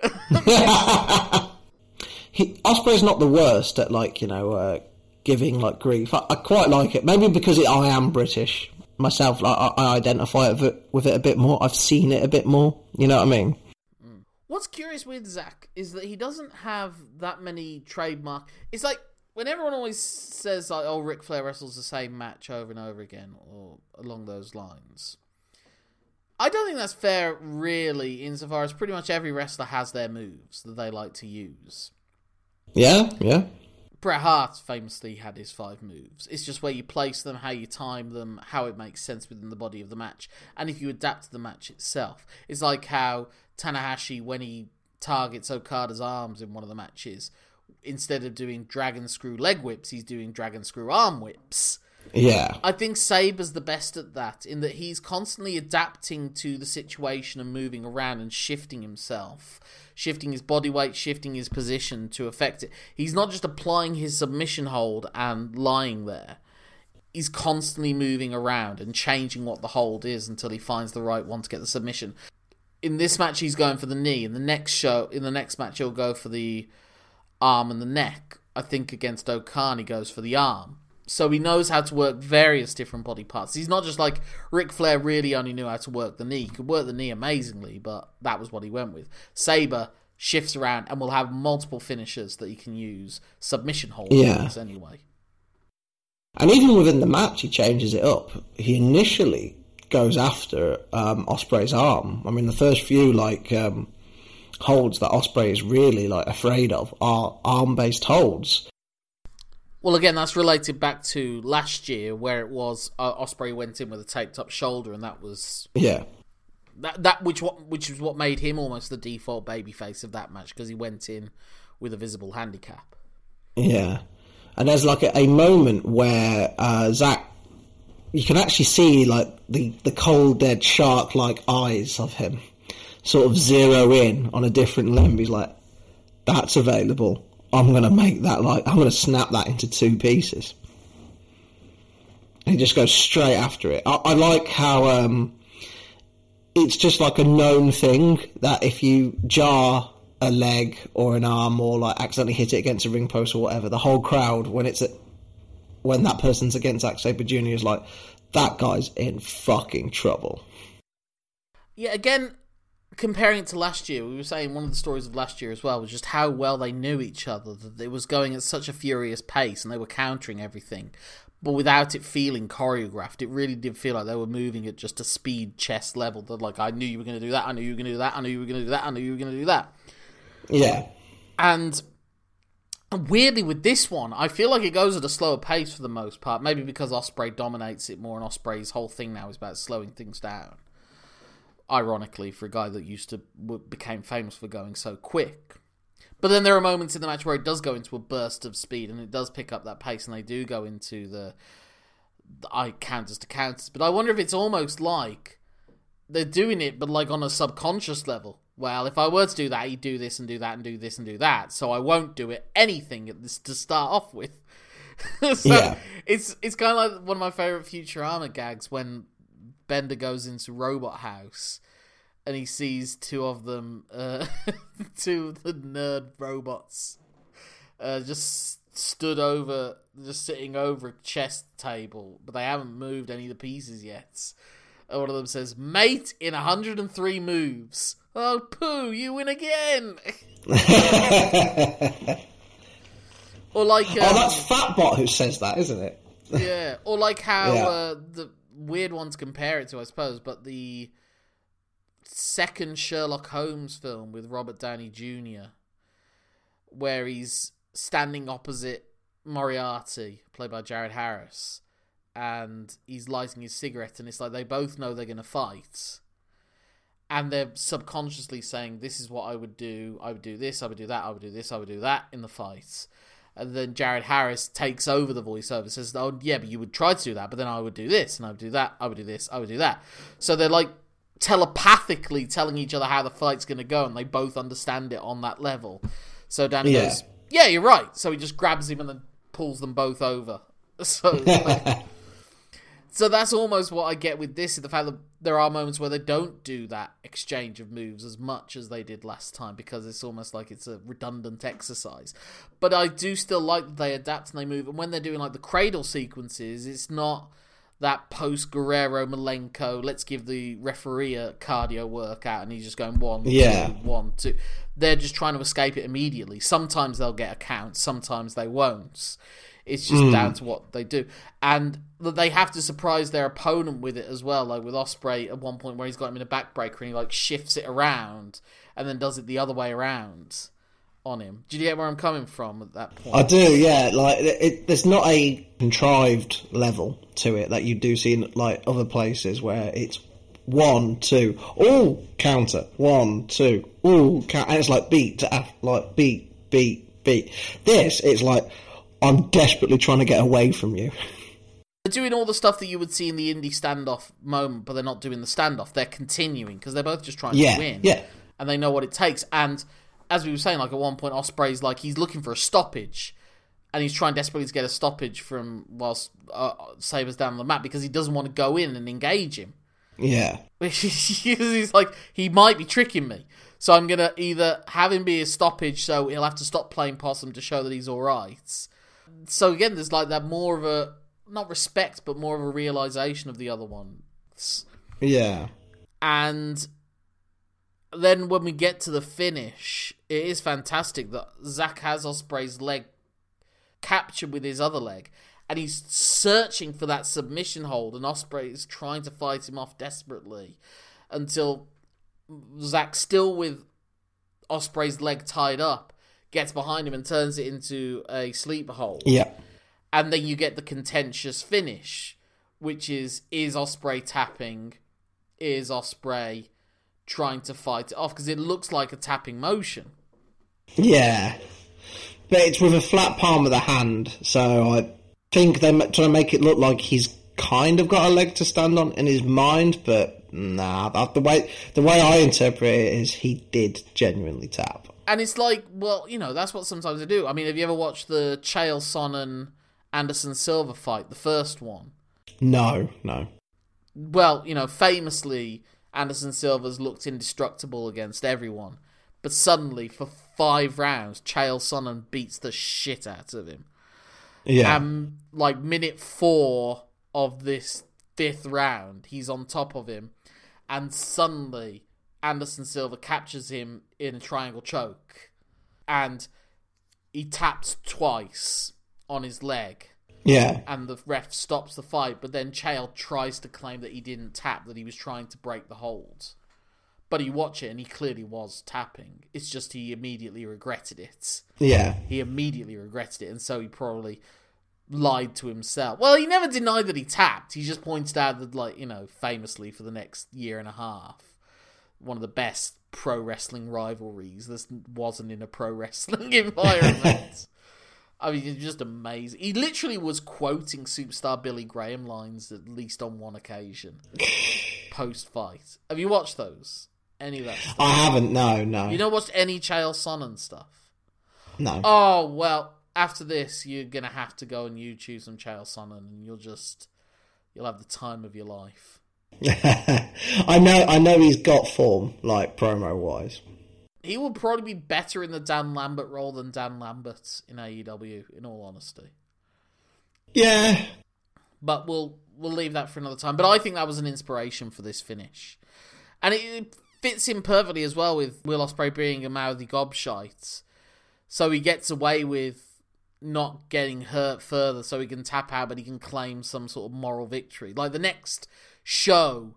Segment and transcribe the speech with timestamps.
[2.32, 4.78] he, Ospreay's not the worst at like you know uh,
[5.24, 6.14] giving like grief.
[6.14, 8.71] I, I, quite like it, maybe because it, I am British
[9.02, 11.62] myself, like, I, I identify with it, with it a bit more.
[11.62, 12.80] I've seen it a bit more.
[12.96, 13.56] You know what I mean?
[14.04, 14.22] Mm.
[14.46, 18.50] What's curious with Zack is that he doesn't have that many trademark.
[18.70, 19.00] It's like
[19.34, 23.00] when everyone always says like, "Oh, Ric Flair wrestles the same match over and over
[23.00, 25.16] again," or along those lines.
[26.38, 30.62] I don't think that's fair, really, insofar as pretty much every wrestler has their moves
[30.62, 31.92] that they like to use.
[32.74, 33.44] Yeah, yeah.
[34.02, 36.26] Bret Hart famously had his five moves.
[36.28, 39.48] It's just where you place them, how you time them, how it makes sense within
[39.48, 42.26] the body of the match, and if you adapt to the match itself.
[42.48, 44.66] It's like how Tanahashi, when he
[44.98, 47.30] targets Okada's arms in one of the matches,
[47.84, 51.78] instead of doing dragon screw leg whips, he's doing dragon screw arm whips.
[52.12, 52.56] Yeah.
[52.62, 57.40] I think Sabre's the best at that, in that he's constantly adapting to the situation
[57.40, 59.60] and moving around and shifting himself
[59.94, 62.70] shifting his body weight, shifting his position to affect it.
[62.94, 66.38] He's not just applying his submission hold and lying there.
[67.12, 71.24] He's constantly moving around and changing what the hold is until he finds the right
[71.24, 72.14] one to get the submission.
[72.80, 74.24] In this match, he's going for the knee.
[74.24, 76.68] In the next show, in the next match, he'll go for the
[77.40, 78.38] arm and the neck.
[78.56, 80.78] I think against O-Khan, he goes for the arm
[81.12, 83.52] so he knows how to work various different body parts.
[83.52, 86.44] He's not just like Ric Flair really only knew how to work the knee.
[86.44, 89.10] He could work the knee amazingly, but that was what he went with.
[89.34, 94.48] Sabre shifts around and will have multiple finishers that he can use submission holds yeah.
[94.58, 95.00] anyway.
[96.38, 98.30] And even within the match, he changes it up.
[98.54, 99.54] He initially
[99.90, 102.22] goes after um, Ospreay's arm.
[102.24, 103.92] I mean, the first few like um,
[104.60, 108.66] holds that Ospreay is really like afraid of are arm-based holds.
[109.82, 113.90] Well, again, that's related back to last year where it was uh, Ospreay went in
[113.90, 116.04] with a taped up shoulder, and that was yeah
[116.80, 120.32] that that which what which was what made him almost the default babyface of that
[120.32, 121.30] match because he went in
[121.80, 122.94] with a visible handicap.
[123.56, 123.98] Yeah,
[124.56, 127.24] and there's like a, a moment where uh, Zack,
[128.12, 132.38] you can actually see like the the cold dead shark like eyes of him,
[133.02, 135.18] sort of zero in on a different limb.
[135.18, 135.54] He's like,
[136.24, 139.96] "That's available." I'm going to make that like, I'm going to snap that into two
[139.96, 140.54] pieces.
[142.46, 143.82] And just goes straight after it.
[143.86, 145.38] I, I like how um,
[146.54, 151.60] it's just like a known thing that if you jar a leg or an arm
[151.60, 154.66] or like accidentally hit it against a ring post or whatever, the whole crowd when
[154.66, 154.90] it's at,
[155.82, 157.48] when that person's against Zack Sabre Jr.
[157.48, 157.82] is like,
[158.32, 160.42] that guy's in fucking trouble.
[161.74, 162.32] Yeah, again,
[162.96, 165.50] comparing it to last year, we were saying one of the stories of last year
[165.50, 167.54] as well was just how well they knew each other.
[167.54, 170.90] That it was going at such a furious pace, and they were countering everything,
[171.42, 173.22] but without it feeling choreographed.
[173.22, 176.22] It really did feel like they were moving at just a speed chess level.
[176.22, 177.46] That like I knew you were going to do that.
[177.46, 178.16] I knew you were going to do that.
[178.16, 178.84] I knew you were going to do that.
[178.84, 179.72] I knew you were going to do that.
[180.48, 180.86] Yeah,
[181.38, 181.80] and.
[183.08, 185.88] Weirdly, with this one, I feel like it goes at a slower pace for the
[185.88, 186.42] most part.
[186.42, 190.20] Maybe because Ospreay dominates it more, and Ospreay's whole thing now is about slowing things
[190.20, 190.56] down
[191.72, 193.18] ironically, for a guy that used to
[193.68, 195.56] became famous for going so quick.
[196.20, 198.44] But then there are moments in the match where it does go into a burst
[198.44, 201.34] of speed and it does pick up that pace, and they do go into the,
[202.40, 203.68] the I counters to counters.
[203.70, 205.40] But I wonder if it's almost like
[206.08, 209.48] they're doing it, but like on a subconscious level, well, if I were to do
[209.48, 211.52] that, he'd do this and do that and do this and do that.
[211.52, 214.30] So I won't do it anything at this to start off with.
[215.34, 215.78] so Yeah.
[216.06, 219.06] it's it's kind of like one of my favorite Futurama gags when
[219.72, 221.58] Bender goes into Robot House
[222.26, 224.26] and he sees two of them, uh,
[224.98, 226.98] two of the nerd robots,
[227.80, 233.22] uh, just stood over, just sitting over a chess table, but they haven't moved any
[233.24, 234.34] of the pieces yet.
[234.90, 238.90] And one of them says, "Mate, in 103 moves." Oh, poo!
[238.92, 239.96] You win again.
[243.54, 245.98] or like, um, oh, that's Fatbot who says that, isn't it?
[246.30, 247.66] yeah, or like how Yeah.
[247.66, 248.30] uh, the
[248.66, 250.90] weird one to compare it to, I suppose, but the
[252.04, 255.50] second Sherlock Holmes film with Robert Downey Jr.,
[256.66, 258.86] where he's standing opposite
[259.24, 261.60] Moriarty, played by Jared Harris,
[262.14, 266.00] and he's lighting his cigarette, and it's like they both know they're going to fight.
[267.08, 269.98] And they're subconsciously saying, This is what I would do.
[270.02, 271.80] I would do this, I would do that, I would do this, I would do
[271.80, 272.86] that in the fight.
[273.36, 276.92] And then Jared Harris takes over the voiceover, says, "Oh yeah, but you would try
[276.94, 278.86] to do that, but then I would do this, and I would do that, I
[278.86, 279.82] would do this, I would do that."
[280.18, 280.68] So they're like
[281.18, 285.00] telepathically telling each other how the fight's going to go, and they both understand it
[285.00, 285.82] on that level.
[286.28, 286.84] So Danny Yeah.
[286.88, 290.40] goes, "Yeah, you're right." So he just grabs him and then pulls them both over.
[290.82, 291.84] So, like-
[292.92, 295.80] so that's almost what I get with this: is the fact that there are moments
[295.80, 299.54] where they don't do that exchange of moves as much as they did last time
[299.56, 302.12] because it's almost like it's a redundant exercise.
[302.60, 304.68] But I do still like that they adapt and they move.
[304.68, 307.30] And when they're doing like the cradle sequences, it's not
[307.80, 309.82] that post Guerrero Malenko.
[309.82, 313.68] Let's give the referee a cardio workout, and he's just going one, Yeah.
[313.68, 314.34] two, one, two.
[314.76, 316.38] They're just trying to escape it immediately.
[316.40, 319.16] Sometimes they'll get a count, sometimes they won't.
[319.64, 320.10] It's just hmm.
[320.10, 321.06] down to what they do,
[321.40, 324.44] and they have to surprise their opponent with it as well.
[324.44, 326.94] Like with Ospreay at one point where he's got him in a backbreaker and he
[326.94, 328.40] like shifts it around
[328.76, 330.48] and then does it the other way around
[331.04, 331.44] on him.
[331.48, 333.16] Do you get where I'm coming from at that point?
[333.16, 333.90] I do, yeah.
[333.92, 338.62] Like, it, there's not a contrived level to it that you do see in like
[338.66, 339.98] other places where it's
[340.46, 345.96] one, two, all counter, one, two, all count, and it's like beat to af- like
[345.96, 347.32] beat, beat, beat.
[347.64, 348.48] This, it's like
[349.02, 350.90] I'm desperately trying to get away from you.
[351.84, 354.74] They're doing all the stuff that you would see in the indie standoff moment, but
[354.74, 355.72] they're not doing the standoff.
[355.72, 357.80] They're continuing because they're both just trying Yeah, to win.
[357.82, 358.02] yeah.
[358.38, 359.24] And they know what it takes.
[359.32, 359.64] And
[360.08, 363.16] as we were saying, like at one point, Ospreay's like he's looking for a stoppage,
[363.74, 367.44] and he's trying desperately to get a stoppage from whilst uh, Sabres down on the
[367.44, 369.54] map because he doesn't want to go in and engage him.
[369.98, 373.26] Yeah, he's like he might be tricking me.
[373.58, 376.96] So I'm gonna either have him be a stoppage, so he'll have to stop playing
[376.96, 378.68] possum to show that he's all right.
[379.28, 380.94] So again, there's like that more of a
[381.28, 384.66] not respect, but more of a realization of the other ones.
[385.00, 385.48] yeah,
[386.00, 386.66] And
[387.96, 392.84] then when we get to the finish, it is fantastic that Zack has Ospreay's leg
[393.80, 395.10] captured with his other leg,
[395.48, 399.76] and he's searching for that submission hold, and Ospreay is trying to fight him off
[399.76, 400.56] desperately
[401.10, 401.68] until
[402.60, 403.64] Zack, still with
[404.48, 405.92] Ospreay's leg tied up,
[406.32, 409.28] gets behind him and turns it into a sleeper hold yeah,
[409.92, 412.18] and then you get the contentious finish,
[412.58, 414.74] which is is Ospreay tapping,
[415.38, 416.48] is Ospreay
[417.06, 419.92] trying to fight it off because it looks like a tapping motion.
[420.76, 421.36] yeah.
[422.28, 424.90] But it's with a flat palm of the hand, so I
[425.32, 428.44] think they're trying to make it look like he's kind of got a leg to
[428.46, 430.88] stand on in his mind, but nah.
[430.88, 434.88] that- The way the way I interpret it is he did genuinely tap.
[435.06, 437.26] And it's like, well, you know, that's what sometimes they do.
[437.26, 439.48] I mean, have you ever watched the Chael Sonnen
[439.92, 441.92] Anderson Silva fight, the first one?
[442.40, 443.28] No, no.
[443.94, 448.78] Well, you know, famously, Anderson Silva's looked indestructible against everyone,
[449.20, 453.66] but suddenly, for five rounds, Chael Sonnen beats the shit out of him.
[454.44, 456.84] Yeah, um, like minute four
[457.14, 457.84] of this
[458.16, 460.10] fifth round, he's on top of him,
[460.68, 461.84] and suddenly
[462.22, 465.30] Anderson Silva captures him in a triangle choke,
[465.88, 466.26] and
[467.12, 468.72] he taps twice
[469.08, 469.88] on his leg,
[470.24, 472.20] yeah, and the ref stops the fight.
[472.20, 475.38] But then Chael tries to claim that he didn't tap, that he was trying to
[475.38, 476.34] break the hold.
[477.10, 479.24] But you watch it, and he clearly was tapping.
[479.34, 484.20] It's just he immediately regretted it yeah, he immediately regretted it, and so he probably
[484.90, 485.98] lied to himself.
[485.98, 487.54] Well, he never denied that he tapped.
[487.54, 490.72] He just pointed out that, like, you know, famously for the next year and a
[490.72, 491.31] half,
[492.02, 494.46] one of the best pro wrestling rivalries.
[494.46, 497.46] This wasn't in a pro wrestling environment.
[498.20, 499.40] I mean, it's just amazing.
[499.40, 504.00] He literally was quoting superstar Billy Graham lines at least on one occasion
[504.90, 505.78] post fight.
[505.88, 506.88] Have you watched those?
[507.20, 507.56] any of that.
[507.56, 507.76] Stuff?
[507.78, 508.32] I haven't.
[508.32, 510.88] No, no, You don't watch any Chael Sonnen stuff.
[511.58, 511.80] no.
[511.84, 516.24] Oh well, after this, you're gonna have to go and YouTube some Chael Sonnen, and
[516.24, 516.88] you'll just
[517.54, 519.00] you'll have the time of your life.
[519.44, 520.84] I know.
[520.88, 523.40] I know he's got form, like promo wise.
[524.02, 528.24] He will probably be better in the Dan Lambert role than Dan Lambert in AEW.
[528.36, 529.10] In all honesty,
[530.34, 530.84] Yeah,
[531.60, 533.36] but we'll we'll leave that for another time.
[533.36, 535.58] But I think that was an inspiration for this finish,
[536.22, 540.62] and it, it fits in perfectly as well with Will Ospreay being a mouthy gobshite,
[541.28, 542.72] so he gets away with
[543.20, 546.90] not getting hurt further, so he can tap out, but he can claim some sort
[546.90, 547.72] of moral victory.
[547.72, 548.48] Like the next
[548.82, 549.54] show,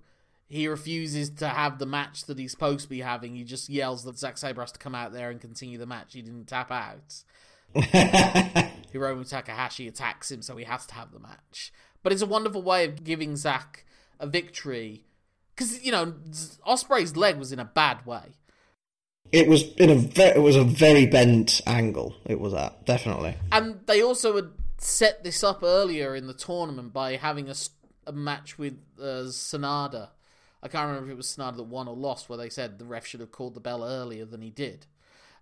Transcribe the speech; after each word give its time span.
he 0.48 0.68
refuses 0.68 1.30
to 1.32 1.48
have 1.48 1.80
the 1.80 1.86
match 1.86 2.26
that 2.26 2.38
he's 2.38 2.52
supposed 2.52 2.84
to 2.84 2.90
be 2.90 3.02
having. 3.02 3.36
He 3.36 3.44
just 3.44 3.70
yells 3.70 4.04
that 4.04 4.18
Zack 4.18 4.38
Sabre 4.38 4.62
has 4.62 4.72
to 4.74 4.80
come 4.80 4.96
out 4.96 5.12
there 5.14 5.30
and 5.30 5.42
continue 5.42 5.78
the 5.78 5.86
match. 5.86 6.14
He 6.14 6.22
didn't 6.22 6.46
tap 6.46 6.72
out. 6.72 7.24
Hiromu 7.76 9.28
Takahashi 9.28 9.88
attacks 9.88 10.32
him, 10.32 10.42
so 10.42 10.56
he 10.56 10.66
has 10.66 10.86
to 10.88 10.94
have 10.96 11.12
the 11.12 11.20
match. 11.20 11.74
But 12.04 12.14
it's 12.14 12.22
a 12.22 12.28
wonderful 12.28 12.62
way 12.62 12.86
of 12.86 13.04
giving 13.04 13.36
Zack 13.36 13.86
a 14.20 14.28
victory. 14.28 15.04
Because, 15.56 15.84
you 15.84 15.92
know, 15.92 16.14
Ospreay's 16.68 17.16
leg 17.18 17.38
was 17.38 17.52
in 17.52 17.60
a 17.60 17.66
bad 17.66 18.06
way. 18.06 18.36
it 19.32 19.48
was 19.48 19.64
in 19.76 19.90
a 19.90 19.96
ve- 19.96 20.24
it 20.36 20.42
was 20.42 20.56
a 20.56 20.64
very 20.64 21.06
bent 21.06 21.62
angle. 21.66 22.16
It 22.26 22.40
was 22.40 22.54
at 22.54 22.86
definitely. 22.86 23.36
And 23.52 23.80
they 23.88 24.02
also 24.02 24.36
had 24.36 24.50
set 24.78 25.24
this 25.24 25.44
up 25.44 25.64
earlier 25.64 26.16
in 26.16 26.28
the 26.28 26.34
tournament 26.34 26.94
by 26.94 27.16
having 27.16 27.50
a, 27.50 27.56
a 28.08 28.12
match 28.12 28.58
with 28.58 28.78
uh, 29.00 29.28
SANADA. 29.28 30.10
I 30.64 30.68
can't 30.68 30.88
remember 30.88 31.10
if 31.10 31.14
it 31.14 31.18
was 31.18 31.28
SANADA 31.28 31.58
that 31.58 31.64
won 31.64 31.88
or 31.88 31.96
lost, 31.96 32.30
where 32.30 32.38
they 32.38 32.50
said 32.50 32.80
the 32.80 32.86
ref 32.86 33.06
should 33.06 33.20
have 33.20 33.32
called 33.32 33.54
the 33.54 33.60
bell 33.60 33.84
earlier 33.84 34.26
than 34.26 34.42
he 34.42 34.50
did. 34.50 34.88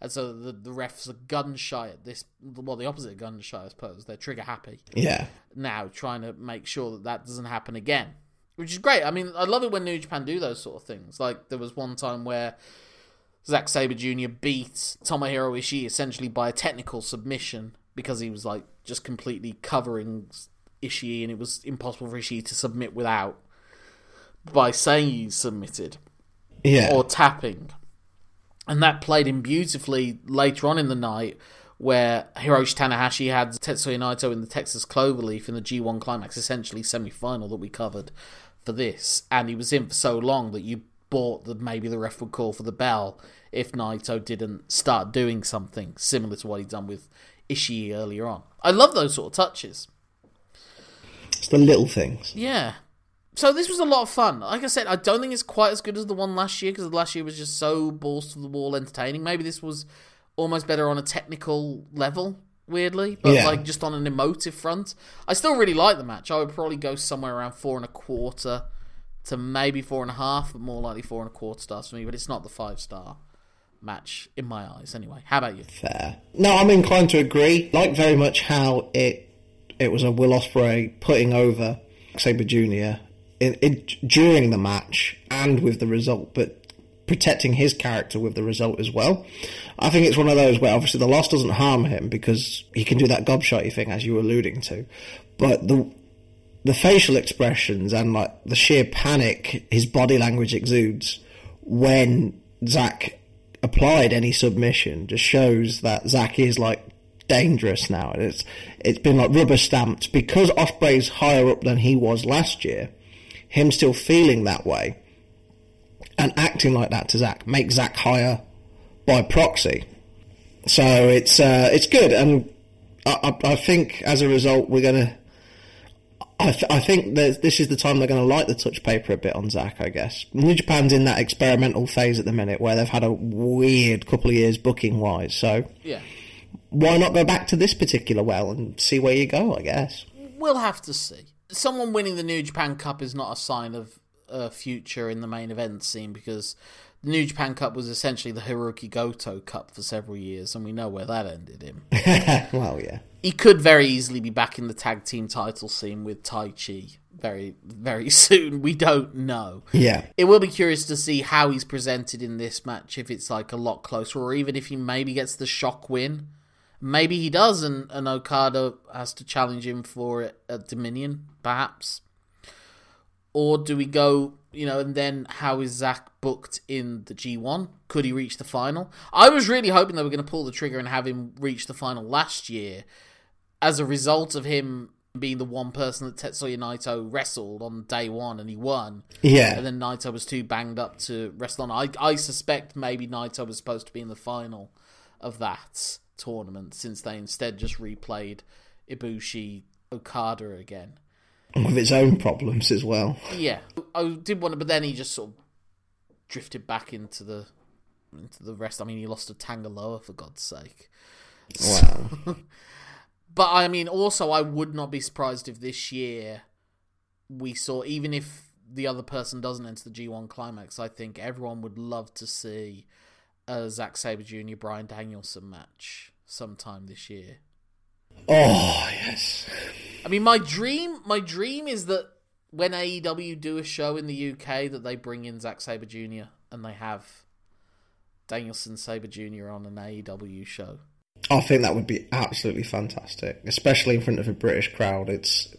And 0.02 0.12
so 0.12 0.34
the, 0.34 0.52
the 0.52 0.72
refs 0.72 1.10
are 1.10 1.14
gun 1.14 1.56
shy 1.56 1.88
at 1.88 2.04
this. 2.04 2.26
Well, 2.42 2.76
the 2.76 2.86
opposite 2.86 3.14
of 3.14 3.18
gun 3.18 3.40
shy, 3.40 3.64
I 3.64 3.70
suppose. 3.70 4.04
They're 4.04 4.18
trigger 4.18 4.42
happy. 4.42 4.80
Yeah, 4.94 5.28
now 5.56 5.90
trying 5.94 6.24
to 6.24 6.34
make 6.34 6.66
sure 6.66 6.92
that 6.92 7.06
that 7.06 7.26
doesn't 7.26 7.46
happen 7.46 7.78
again, 7.78 8.10
which 8.58 8.72
is 8.72 8.80
great. 8.80 9.04
I 9.04 9.12
mean, 9.12 9.32
I 9.34 9.46
love 9.46 9.64
it 9.64 9.72
when 9.72 9.86
New 9.86 9.98
Japan 9.98 10.26
do 10.26 10.40
those 10.42 10.62
sort 10.62 10.76
of 10.76 10.84
things. 10.84 11.22
Like 11.22 11.48
there 11.48 11.58
was 11.58 11.76
one 11.76 11.96
time 11.96 12.26
where 12.26 12.56
Zack 13.46 13.70
Sabre 13.70 13.94
Jr. 13.94 14.28
beat 14.28 14.74
Tomohiro 14.74 15.58
Ishii 15.58 15.86
essentially 15.86 16.28
by 16.28 16.50
a 16.50 16.54
technical 16.54 17.02
submission 17.02 17.76
because 17.96 18.20
he 18.20 18.30
was 18.30 18.46
like 18.46 18.64
just 18.84 19.04
completely 19.04 19.54
covering 19.62 20.28
Ishii, 20.84 21.24
and 21.24 21.32
it 21.32 21.40
was 21.40 21.62
impossible 21.64 22.10
for 22.10 22.18
Ishii 22.18 22.46
to 22.46 22.56
submit 22.56 22.94
without 22.94 23.40
by 24.52 24.72
saying 24.72 25.10
he 25.10 25.30
submitted 25.30 25.98
yeah. 26.64 26.90
or 26.92 27.04
tapping. 27.04 27.70
And 28.68 28.82
that 28.82 29.02
played 29.02 29.28
in 29.28 29.42
beautifully 29.42 30.20
later 30.26 30.68
on 30.68 30.78
in 30.78 30.88
the 30.88 30.96
night 30.96 31.38
where 31.78 32.28
Hiroshi 32.38 32.76
Tanahashi 32.76 33.32
had 33.32 33.52
Tetsuya 33.52 33.98
Naito 33.98 34.32
in 34.32 34.42
the 34.42 34.48
Texas 34.48 34.86
Cloverleaf 34.86 35.50
in 35.50 35.56
the 35.56 35.62
G1 35.62 36.00
Climax, 36.00 36.38
essentially 36.38 36.84
semi 36.84 37.10
final 37.10 37.50
that 37.50 37.58
we 37.58 37.70
covered 37.70 38.12
for 38.64 38.72
this. 38.72 39.24
And 39.30 39.50
he 39.50 39.56
was 39.56 39.74
in 39.74 39.88
for 39.88 39.94
so 39.94 40.18
long 40.18 40.52
that 40.52 40.62
you 40.62 40.82
bought 41.10 41.46
that 41.46 41.60
maybe 41.60 41.88
the 41.88 42.00
ref 42.00 42.22
would 42.22 42.32
call 42.32 42.54
for 42.54 42.64
the 42.64 42.72
bell 42.72 43.20
if 43.52 43.74
Naito 43.74 44.24
didn't 44.24 44.72
start 44.72 45.12
doing 45.12 45.44
something 45.44 45.94
similar 45.98 46.36
to 46.38 46.48
what 46.48 46.60
he'd 46.60 46.70
done 46.70 46.88
with 46.88 47.10
Ishii 47.50 47.94
earlier 47.94 48.28
on. 48.28 48.44
I 48.62 48.72
love 48.72 48.96
those 48.96 49.16
sort 49.16 49.34
of 49.34 49.46
touches. 49.46 49.88
The 51.54 51.60
little 51.60 51.88
things. 51.88 52.36
Yeah. 52.36 52.74
So 53.36 53.52
this 53.54 53.70
was 53.70 53.80
a 53.80 53.86
lot 53.86 54.02
of 54.04 54.10
fun. 54.10 54.40
Like 54.42 54.64
I 54.64 54.68
said, 54.68 54.88
I 54.88 54.96
don't 54.96 55.22
think 55.22 55.34
it's 55.34 55.44
quite 55.44 55.72
as 55.72 55.82
good 55.82 55.98
as 55.98 56.06
the 56.08 56.14
one 56.14 56.36
last 56.36 56.62
year 56.62 56.72
because 56.72 56.90
the 56.90 56.96
last 56.96 57.16
year 57.16 57.24
was 57.24 57.38
just 57.38 57.58
so 57.58 57.92
balls 57.92 58.34
to 58.34 58.40
the 58.40 58.48
wall 58.48 58.76
entertaining. 58.76 59.24
Maybe 59.24 59.44
this 59.44 59.62
was 59.62 59.86
almost 60.36 60.66
better 60.68 60.90
on 60.90 60.98
a 60.98 61.02
technical 61.04 61.86
level, 61.94 62.40
weirdly, 62.68 63.18
but 63.22 63.34
Yeah. 63.34 63.46
like 63.48 63.64
just 63.64 63.84
on 63.84 63.94
an 63.94 64.06
emotive 64.08 64.54
front. 64.56 64.96
I 65.28 65.34
still 65.34 65.56
really 65.56 65.74
like 65.74 65.98
the 65.98 66.04
match. 66.04 66.32
I 66.32 66.38
would 66.40 66.50
probably 66.50 66.78
go 66.78 66.96
somewhere 66.96 67.36
around 67.36 67.54
four 67.54 67.76
and 67.78 67.86
a 67.86 67.90
quarter 67.90 68.64
to 69.26 69.38
maybe 69.38 69.82
four 69.82 70.02
and 70.04 70.12
a 70.12 70.16
half, 70.16 70.54
but 70.54 70.62
more 70.62 70.82
likely 70.82 71.02
four 71.02 71.22
and 71.22 71.30
a 71.30 71.34
quarter 71.34 71.60
stars 71.62 71.90
for 71.90 71.96
me. 71.96 72.06
But 72.06 72.14
it's 72.16 72.28
not 72.30 72.44
the 72.44 72.50
five 72.50 72.80
star 72.80 73.18
match 73.82 74.30
in 74.38 74.46
my 74.46 74.66
eyes, 74.70 74.94
anyway. 74.96 75.22
How 75.26 75.40
about 75.40 75.58
you? 75.58 75.64
Fair. 75.64 76.18
No, 76.34 76.56
I'm 76.56 76.70
inclined 76.70 77.10
to 77.12 77.18
agree. 77.18 77.70
Like 77.74 77.96
very 77.96 78.16
much 78.16 78.42
how 78.42 78.90
it 78.94 79.30
it 79.80 79.92
was 79.92 80.04
a 80.04 80.12
Will 80.12 80.32
Ospreay 80.32 81.00
putting 81.00 81.34
over 81.34 81.80
Sabre 82.18 82.44
Jr. 82.44 83.00
In, 83.40 83.56
in, 83.56 83.86
during 84.06 84.50
the 84.50 84.58
match 84.58 85.18
and 85.30 85.62
with 85.62 85.80
the 85.80 85.88
result, 85.88 86.34
but 86.34 86.64
protecting 87.08 87.54
his 87.54 87.74
character 87.74 88.20
with 88.20 88.36
the 88.36 88.44
result 88.44 88.80
as 88.80 88.92
well. 88.92 89.26
I 89.78 89.90
think 89.90 90.08
it's 90.08 90.18
one 90.18 90.30
of 90.30 90.36
those 90.36 90.60
where 90.60 90.74
obviously 90.74 91.00
the 91.00 91.08
loss 91.08 91.28
doesn't 91.28 91.50
harm 91.50 91.86
him 91.86 92.10
because 92.10 92.64
he 92.74 92.86
can 92.86 92.98
do 92.98 93.08
that 93.08 93.26
gobshotty 93.26 93.74
thing 93.74 93.92
as 93.92 94.06
you 94.06 94.14
were 94.14 94.22
alluding 94.22 94.62
to, 94.62 94.86
but 95.38 95.68
the 95.68 95.92
the 96.66 96.74
facial 96.74 97.18
expressions 97.18 97.92
and 97.92 98.14
like 98.14 98.32
the 98.46 98.56
sheer 98.56 98.86
panic 98.86 99.68
his 99.70 99.86
body 99.86 100.18
language 100.18 100.54
exudes 100.54 101.20
when 101.62 102.42
Zack 102.66 103.20
applied 103.62 104.14
any 104.14 104.32
submission 104.32 105.08
just 105.08 105.24
shows 105.24 105.82
that 105.82 106.08
Zack 106.08 106.40
is 106.40 106.58
like 106.58 106.88
dangerous 107.28 107.90
now. 107.90 108.12
And 108.12 108.22
it's 108.24 108.44
it's 108.80 109.00
been 109.00 109.18
like 109.18 109.32
rubber 109.34 109.58
stamped 109.58 110.12
because 110.12 110.50
Ospreay's 110.52 111.10
higher 111.10 111.50
up 111.50 111.62
than 111.62 111.78
he 111.78 111.96
was 111.96 112.26
last 112.26 112.64
year. 112.66 112.90
Him 113.48 113.72
still 113.72 113.94
feeling 113.94 114.46
that 114.46 114.66
way 114.66 114.98
and 116.18 116.34
acting 116.38 116.74
like 116.74 116.90
that 116.92 117.10
to 117.10 117.18
Zack 117.18 117.48
makes 117.48 117.76
Zack 117.76 117.96
higher 117.96 118.42
by 119.06 119.22
proxy. 119.22 119.86
So 120.66 120.84
it's 120.84 121.40
uh, 121.40 121.70
it's 121.74 121.88
good, 121.88 122.14
and 122.14 122.50
I, 123.06 123.20
I, 123.44 123.52
I 123.52 123.56
think 123.56 124.02
as 124.04 124.22
a 124.22 124.28
result 124.28 124.70
we're 124.70 124.82
gonna. 124.82 125.18
I, 126.40 126.52
th- 126.52 126.66
I 126.70 126.80
think 126.80 127.16
that 127.16 127.42
this 127.42 127.60
is 127.60 127.68
the 127.68 127.76
time 127.76 128.00
they're 128.00 128.08
going 128.08 128.20
to 128.20 128.26
light 128.26 128.48
the 128.48 128.56
touch 128.56 128.84
paper 128.84 129.14
a 129.14 129.18
bit 129.18 129.36
on 129.36 129.50
Zack. 129.50 129.80
I 129.80 129.90
guess 129.90 130.26
New 130.34 130.56
Japan's 130.56 130.92
in 130.92 131.06
that 131.06 131.20
experimental 131.20 131.86
phase 131.86 132.18
at 132.20 132.26
the 132.26 132.34
minute 132.34 132.60
where 132.60 132.76
they've 132.76 132.88
had 132.88 133.04
a 133.04 133.12
weird 133.12 134.08
couple 134.08 134.30
of 134.30 134.36
years 134.36 134.58
booking 134.58 135.00
wise. 135.00 135.36
So 135.36 135.70
Yeah. 135.84 136.02
Why 136.74 136.98
not 136.98 137.14
go 137.14 137.24
back 137.24 137.48
to 137.48 137.56
this 137.56 137.74
particular 137.74 138.24
well 138.24 138.52
and 138.52 138.80
see 138.80 139.00
where 139.00 139.16
you 139.16 139.28
go? 139.28 139.56
I 139.56 139.62
guess. 139.62 140.06
We'll 140.38 140.58
have 140.58 140.82
to 140.84 140.94
see. 140.94 141.26
Someone 141.50 141.94
winning 141.94 142.16
the 142.16 142.24
New 142.24 142.42
Japan 142.42 142.76
Cup 142.76 143.02
is 143.02 143.14
not 143.14 143.32
a 143.32 143.36
sign 143.40 143.76
of 143.76 144.00
a 144.28 144.50
future 144.50 145.10
in 145.10 145.22
the 145.22 145.28
main 145.28 145.52
event 145.52 145.84
scene 145.84 146.12
because 146.12 146.56
the 147.04 147.12
New 147.12 147.26
Japan 147.26 147.54
Cup 147.54 147.76
was 147.76 147.88
essentially 147.88 148.32
the 148.32 148.42
Hiroki 148.42 148.90
Goto 148.90 149.40
Cup 149.42 149.72
for 149.72 149.82
several 149.82 150.18
years, 150.18 150.56
and 150.56 150.66
we 150.66 150.72
know 150.72 150.88
where 150.88 151.06
that 151.06 151.26
ended 151.26 151.62
him. 151.62 151.84
well, 152.52 152.80
yeah. 152.82 153.00
he 153.22 153.32
could 153.32 153.62
very 153.62 153.86
easily 153.86 154.20
be 154.20 154.30
back 154.30 154.58
in 154.58 154.68
the 154.68 154.74
tag 154.74 155.04
team 155.04 155.28
title 155.28 155.70
scene 155.70 156.04
with 156.04 156.24
Taichi 156.24 156.98
very, 157.24 157.56
very 157.64 158.10
soon. 158.12 158.62
We 158.62 158.74
don't 158.74 159.16
know. 159.16 159.64
Yeah. 159.72 160.06
It 160.18 160.26
will 160.26 160.40
be 160.40 160.48
curious 160.48 160.86
to 160.86 160.96
see 160.96 161.22
how 161.22 161.50
he's 161.50 161.64
presented 161.64 162.22
in 162.22 162.38
this 162.38 162.66
match, 162.66 162.98
if 162.98 163.12
it's 163.12 163.30
like 163.30 163.52
a 163.52 163.58
lot 163.58 163.84
closer, 163.84 164.20
or 164.20 164.34
even 164.34 164.56
if 164.56 164.68
he 164.68 164.76
maybe 164.76 165.14
gets 165.14 165.36
the 165.36 165.46
shock 165.46 165.90
win. 165.90 166.28
Maybe 166.86 167.18
he 167.18 167.30
does, 167.30 167.64
and, 167.64 167.90
and 167.92 168.10
Okada 168.10 168.74
has 168.94 169.14
to 169.14 169.24
challenge 169.24 169.66
him 169.66 169.84
for 169.84 170.22
it 170.22 170.38
at 170.50 170.68
Dominion, 170.68 171.30
perhaps. 171.42 172.02
Or 173.32 173.58
do 173.58 173.78
we 173.78 173.86
go, 173.86 174.34
you 174.52 174.66
know, 174.66 174.82
and 174.82 174.94
then 174.94 175.26
how 175.30 175.62
is 175.62 175.72
Zack 175.72 176.10
booked 176.20 176.60
in 176.68 177.06
the 177.06 177.14
G1? 177.14 177.70
Could 177.88 178.04
he 178.04 178.12
reach 178.12 178.36
the 178.36 178.44
final? 178.44 178.92
I 179.14 179.30
was 179.30 179.48
really 179.48 179.70
hoping 179.70 179.96
they 179.96 180.04
were 180.04 180.10
going 180.10 180.26
to 180.26 180.30
pull 180.30 180.44
the 180.44 180.52
trigger 180.52 180.78
and 180.78 180.90
have 180.90 181.08
him 181.08 181.34
reach 181.40 181.68
the 181.68 181.74
final 181.74 182.04
last 182.04 182.50
year 182.50 182.84
as 183.62 183.80
a 183.80 183.86
result 183.86 184.36
of 184.36 184.44
him 184.44 184.90
being 185.18 185.38
the 185.38 185.46
one 185.46 185.72
person 185.72 186.08
that 186.08 186.18
Tetsuya 186.18 186.58
Naito 186.58 187.08
wrestled 187.10 187.62
on 187.62 187.84
day 187.84 188.10
one 188.10 188.42
and 188.42 188.50
he 188.50 188.58
won. 188.58 189.04
Yeah. 189.22 189.56
And 189.56 189.66
then 189.66 189.80
Naito 189.80 190.12
was 190.12 190.26
too 190.26 190.44
banged 190.44 190.80
up 190.80 190.98
to 191.00 191.34
wrestle 191.38 191.72
on. 191.72 191.72
I, 191.72 192.06
I 192.06 192.16
suspect 192.16 192.76
maybe 192.76 193.08
Naito 193.08 193.48
was 193.48 193.56
supposed 193.56 193.88
to 193.88 193.94
be 193.94 194.02
in 194.02 194.10
the 194.10 194.18
final 194.18 194.70
of 195.24 195.40
that 195.40 195.98
tournament 196.18 196.74
since 196.74 197.02
they 197.02 197.18
instead 197.18 197.58
just 197.58 197.80
replayed 197.80 198.40
Ibushi 198.90 199.64
Okada 199.92 200.52
again. 200.56 201.00
With 201.56 201.78
its 201.78 201.92
own 201.92 202.18
problems 202.18 202.72
as 202.72 202.84
well. 202.84 203.18
Yeah, 203.36 203.60
I 203.94 204.18
did 204.22 204.42
want 204.42 204.54
to, 204.54 204.58
but 204.58 204.68
then 204.68 204.84
he 204.84 204.94
just 204.94 205.12
sort 205.12 205.30
of 205.30 205.36
drifted 206.28 206.66
back 206.66 206.94
into 206.94 207.24
the 207.24 207.46
into 208.12 208.44
the 208.44 208.54
rest. 208.54 208.82
I 208.82 208.86
mean, 208.86 208.98
he 208.98 209.08
lost 209.08 209.28
to 209.28 209.34
Tanga 209.34 209.70
Loa 209.70 210.00
for 210.00 210.14
God's 210.14 210.42
sake. 210.42 210.90
Wow. 211.62 212.36
But 213.36 213.50
I 213.52 213.68
mean, 213.68 213.88
also, 213.88 214.32
I 214.32 214.42
would 214.42 214.76
not 214.76 214.92
be 214.92 215.00
surprised 215.00 215.48
if 215.48 215.60
this 215.60 215.92
year 215.92 216.44
we 217.30 217.54
saw, 217.54 217.84
even 217.84 218.14
if 218.14 218.50
the 218.72 218.88
other 218.88 219.04
person 219.04 219.42
doesn't 219.42 219.66
enter 219.66 219.90
the 219.90 219.90
G1 219.90 220.30
climax, 220.30 220.80
I 220.80 220.88
think 220.88 221.20
everyone 221.20 221.62
would 221.62 221.78
love 221.78 222.14
to 222.16 222.28
see 222.28 222.86
a 223.48 223.70
Zack 223.70 223.98
Sabre 223.98 224.24
Jr. 224.24 224.56
Bryan 224.56 224.86
Danielson 224.86 225.50
match 225.50 226.12
sometime 226.26 226.88
this 226.88 227.10
year. 227.10 227.38
Oh 228.28 228.90
yes. 228.92 229.50
I 230.06 230.10
mean, 230.10 230.24
my 230.24 230.38
dream, 230.38 231.00
my 231.06 231.20
dream 231.20 231.68
is 231.68 231.88
that 231.88 232.08
when 232.52 232.72
AEW 232.72 233.40
do 233.40 233.58
a 233.58 233.64
show 233.64 233.98
in 233.98 234.08
the 234.08 234.32
UK, 234.32 234.72
that 234.72 234.84
they 234.84 234.96
bring 234.96 235.26
in 235.26 235.40
Zack 235.40 235.62
Sabre 235.62 235.86
Jr. 235.86 236.26
and 236.52 236.64
they 236.64 236.74
have 236.74 237.24
Danielson 238.28 238.78
Sabre 238.78 239.08
Jr. 239.08 239.50
on 239.50 239.66
an 239.66 239.76
AEW 239.76 240.46
show. 240.46 240.80
I 241.32 241.42
think 241.42 241.62
that 241.62 241.74
would 241.76 241.88
be 241.88 242.08
absolutely 242.12 242.64
fantastic, 242.64 243.42
especially 243.46 243.96
in 243.96 244.02
front 244.02 244.20
of 244.20 244.28
a 244.28 244.34
British 244.34 244.74
crowd. 244.76 245.10
It's 245.10 245.56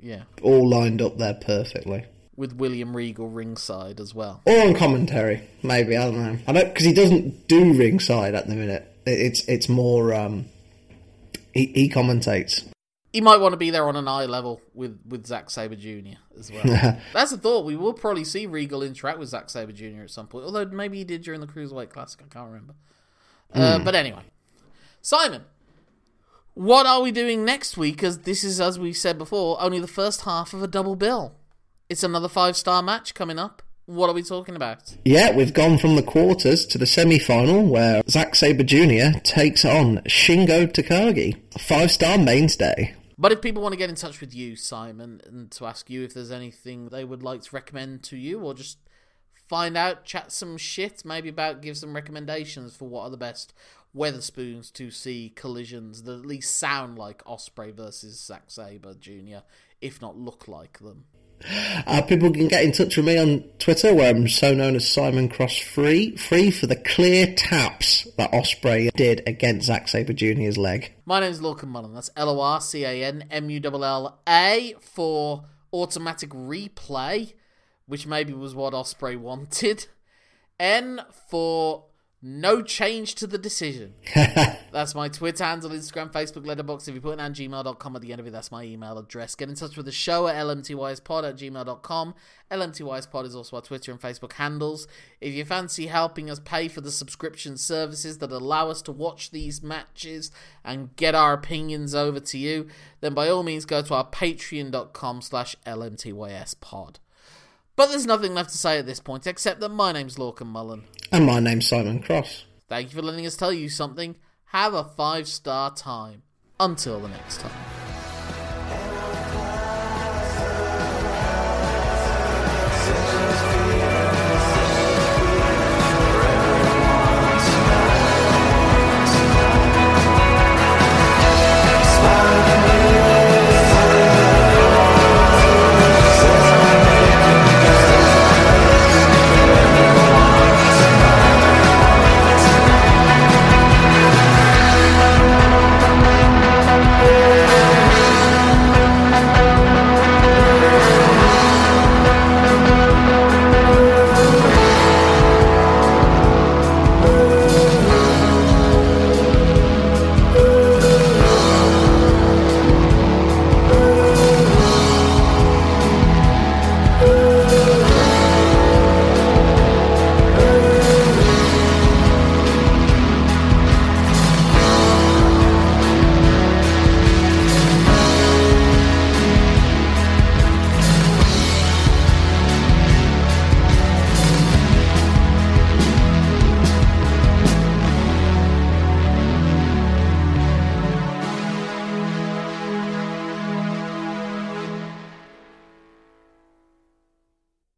Yeah, 0.00 0.22
all 0.42 0.68
lined 0.68 1.02
up 1.02 1.18
there 1.18 1.34
perfectly. 1.34 2.06
With 2.38 2.54
William 2.54 2.96
Regal 2.96 3.28
ringside 3.28 3.98
as 4.00 4.14
well. 4.14 4.40
Or 4.46 4.58
on 4.62 4.72
commentary, 4.74 5.46
maybe 5.62 5.96
I 5.96 6.04
don't 6.04 6.16
know. 6.22 6.38
I 6.46 6.52
don't 6.52 6.68
because 6.68 6.86
he 6.86 6.94
doesn't 6.94 7.48
do 7.48 7.74
ringside 7.74 8.34
at 8.34 8.46
the 8.46 8.54
minute. 8.54 8.84
It- 9.04 9.18
It's 9.20 9.40
it's 9.48 9.68
more 9.68 10.14
um, 10.14 10.46
he 11.52 11.66
he 11.74 11.88
commentates. 11.90 12.66
He 13.12 13.20
might 13.22 13.38
want 13.40 13.54
to 13.54 13.56
be 13.56 13.70
there 13.70 13.88
on 13.88 13.96
an 13.96 14.06
eye 14.06 14.26
level 14.26 14.60
with 14.74 14.98
with 15.08 15.26
Zack 15.26 15.50
Sabre 15.50 15.74
Jr. 15.76 16.18
as 16.38 16.52
well. 16.52 16.62
That's 17.12 17.32
a 17.32 17.38
thought. 17.38 17.64
We 17.64 17.74
will 17.74 17.94
probably 17.94 18.24
see 18.24 18.46
Regal 18.46 18.82
interact 18.82 19.18
with 19.18 19.30
Zack 19.30 19.50
Sabre 19.50 19.72
Jr. 19.72 20.02
at 20.02 20.10
some 20.10 20.26
point. 20.28 20.44
Although 20.44 20.66
maybe 20.66 20.98
he 20.98 21.04
did 21.04 21.22
during 21.22 21.40
the 21.40 21.46
Cruiserweight 21.46 21.90
Classic. 21.90 22.20
I 22.24 22.32
can't 22.32 22.46
remember. 22.48 22.74
Uh, 23.52 23.78
but 23.78 23.94
anyway, 23.94 24.22
Simon, 25.00 25.42
what 26.54 26.84
are 26.86 27.00
we 27.00 27.10
doing 27.10 27.46
next 27.46 27.76
week? 27.78 27.96
Because 27.96 28.18
this 28.20 28.44
is, 28.44 28.60
as 28.60 28.78
we 28.78 28.92
said 28.92 29.16
before, 29.16 29.60
only 29.60 29.80
the 29.80 29.86
first 29.88 30.20
half 30.22 30.52
of 30.52 30.62
a 30.62 30.66
double 30.68 30.94
bill. 30.96 31.34
It's 31.88 32.02
another 32.02 32.28
five 32.28 32.54
star 32.54 32.82
match 32.82 33.14
coming 33.14 33.38
up. 33.38 33.62
What 33.86 34.10
are 34.10 34.12
we 34.12 34.22
talking 34.22 34.54
about? 34.54 34.94
Yeah, 35.06 35.34
we've 35.34 35.54
gone 35.54 35.78
from 35.78 35.96
the 35.96 36.02
quarters 36.02 36.66
to 36.66 36.76
the 36.76 36.84
semi-final 36.84 37.64
where 37.64 38.02
Zack 38.10 38.34
Sabre 38.34 38.62
Jr. 38.62 39.18
takes 39.20 39.64
on 39.64 40.02
Shingo 40.04 40.70
Takagi, 40.70 41.40
a 41.54 41.58
five-star 41.58 42.18
mainstay. 42.18 42.94
But 43.16 43.32
if 43.32 43.40
people 43.40 43.62
want 43.62 43.72
to 43.72 43.78
get 43.78 43.88
in 43.88 43.96
touch 43.96 44.20
with 44.20 44.34
you, 44.34 44.54
Simon, 44.54 45.22
and 45.24 45.50
to 45.52 45.64
ask 45.64 45.88
you 45.88 46.04
if 46.04 46.12
there's 46.12 46.30
anything 46.30 46.90
they 46.90 47.04
would 47.04 47.22
like 47.22 47.40
to 47.40 47.56
recommend 47.56 48.02
to 48.04 48.18
you, 48.18 48.40
or 48.40 48.52
just 48.52 48.76
find 49.48 49.74
out, 49.74 50.04
chat 50.04 50.30
some 50.30 50.58
shit, 50.58 51.06
maybe 51.06 51.30
about 51.30 51.62
give 51.62 51.78
some 51.78 51.94
recommendations 51.94 52.76
for 52.76 52.86
what 52.86 53.04
are 53.04 53.10
the 53.10 53.16
best 53.16 53.54
Wetherspoons 53.96 54.70
to 54.74 54.90
see 54.90 55.32
collisions 55.34 56.02
that 56.02 56.18
at 56.18 56.26
least 56.26 56.58
sound 56.58 56.98
like 56.98 57.24
Ospreay 57.24 57.72
versus 57.72 58.20
Zack 58.20 58.50
Sabre 58.50 58.92
Jr., 58.92 59.38
if 59.80 60.02
not 60.02 60.18
look 60.18 60.46
like 60.46 60.80
them. 60.80 61.06
Uh, 61.86 62.02
people 62.02 62.30
can 62.32 62.48
get 62.48 62.64
in 62.64 62.72
touch 62.72 62.96
with 62.96 63.06
me 63.06 63.16
on 63.16 63.44
Twitter, 63.58 63.94
where 63.94 64.10
I'm 64.10 64.28
so 64.28 64.54
known 64.54 64.76
as 64.76 64.88
Simon 64.88 65.28
Cross 65.28 65.58
Free, 65.58 66.16
free 66.16 66.50
for 66.50 66.66
the 66.66 66.76
clear 66.76 67.32
taps 67.34 68.06
that 68.16 68.32
Ospreay 68.32 68.90
did 68.92 69.22
against 69.26 69.66
Zack 69.66 69.88
Sabre 69.88 70.12
Jr.'s 70.12 70.58
leg. 70.58 70.92
My 71.06 71.20
name 71.20 71.28
name's 71.28 71.40
Lorcan 71.40 71.70
Mullan. 71.70 71.94
That's 71.94 72.10
L 72.16 72.30
O 72.30 72.40
R 72.40 72.60
C 72.60 72.84
A 72.84 73.04
N 73.04 73.24
M 73.30 73.50
U 73.50 73.60
L 73.64 73.84
L 73.84 74.20
A 74.28 74.74
for 74.80 75.44
automatic 75.72 76.30
replay, 76.30 77.34
which 77.86 78.06
maybe 78.06 78.32
was 78.32 78.54
what 78.54 78.72
Ospreay 78.72 79.18
wanted. 79.18 79.86
N 80.58 81.02
for 81.28 81.84
no 82.20 82.62
change 82.62 83.14
to 83.16 83.26
the 83.26 83.38
decision. 83.38 83.94
that's 84.72 84.94
my 84.94 85.08
Twitter 85.08 85.44
handle, 85.44 85.70
Instagram, 85.70 86.12
Facebook, 86.12 86.44
Letterboxd. 86.44 86.88
If 86.88 86.94
you 86.94 87.00
put 87.00 87.14
it 87.14 87.20
on 87.20 87.34
gmail.com 87.34 87.96
at 87.96 88.02
the 88.02 88.12
end 88.12 88.20
of 88.20 88.26
it, 88.26 88.32
that's 88.32 88.50
my 88.50 88.62
email 88.62 88.98
address. 88.98 89.34
Get 89.34 89.48
in 89.48 89.54
touch 89.54 89.76
with 89.76 89.86
the 89.86 89.92
show 89.92 90.28
at 90.28 90.36
lmtyspod 90.36 91.28
at 91.28 91.36
gmail.com. 91.36 92.14
lmtyspod 92.50 93.24
is 93.24 93.34
also 93.34 93.56
our 93.56 93.62
Twitter 93.62 93.92
and 93.92 94.00
Facebook 94.00 94.34
handles. 94.34 94.86
If 95.20 95.34
you 95.34 95.44
fancy 95.44 95.86
helping 95.86 96.30
us 96.30 96.40
pay 96.40 96.68
for 96.68 96.80
the 96.80 96.90
subscription 96.90 97.56
services 97.56 98.18
that 98.18 98.30
allow 98.30 98.70
us 98.70 98.82
to 98.82 98.92
watch 98.92 99.30
these 99.30 99.62
matches 99.62 100.30
and 100.64 100.94
get 100.96 101.14
our 101.14 101.32
opinions 101.32 101.94
over 101.94 102.20
to 102.20 102.38
you, 102.38 102.68
then 103.00 103.14
by 103.14 103.28
all 103.28 103.42
means 103.42 103.64
go 103.64 103.82
to 103.82 103.94
our 103.94 104.08
patreon.com 104.08 105.22
slash 105.22 105.56
lmtyspod. 105.66 106.96
But 107.76 107.90
there's 107.90 108.06
nothing 108.06 108.34
left 108.34 108.50
to 108.50 108.58
say 108.58 108.78
at 108.78 108.86
this 108.86 108.98
point 108.98 109.26
except 109.26 109.60
that 109.60 109.68
my 109.68 109.92
name's 109.92 110.16
Lorcan 110.16 110.52
Mullan. 110.52 110.82
And 111.12 111.24
my 111.24 111.38
name's 111.38 111.68
Simon 111.68 112.02
Cross. 112.02 112.44
Thank 112.68 112.90
you 112.90 112.96
for 112.96 113.02
letting 113.02 113.24
us 113.24 113.36
tell 113.36 113.52
you 113.52 113.68
something. 113.68 114.16
Have 114.52 114.72
a 114.72 114.84
five 114.84 115.28
star 115.28 115.74
time. 115.74 116.22
Until 116.58 117.00
the 117.00 117.08
next 117.08 117.40
time. 117.40 117.77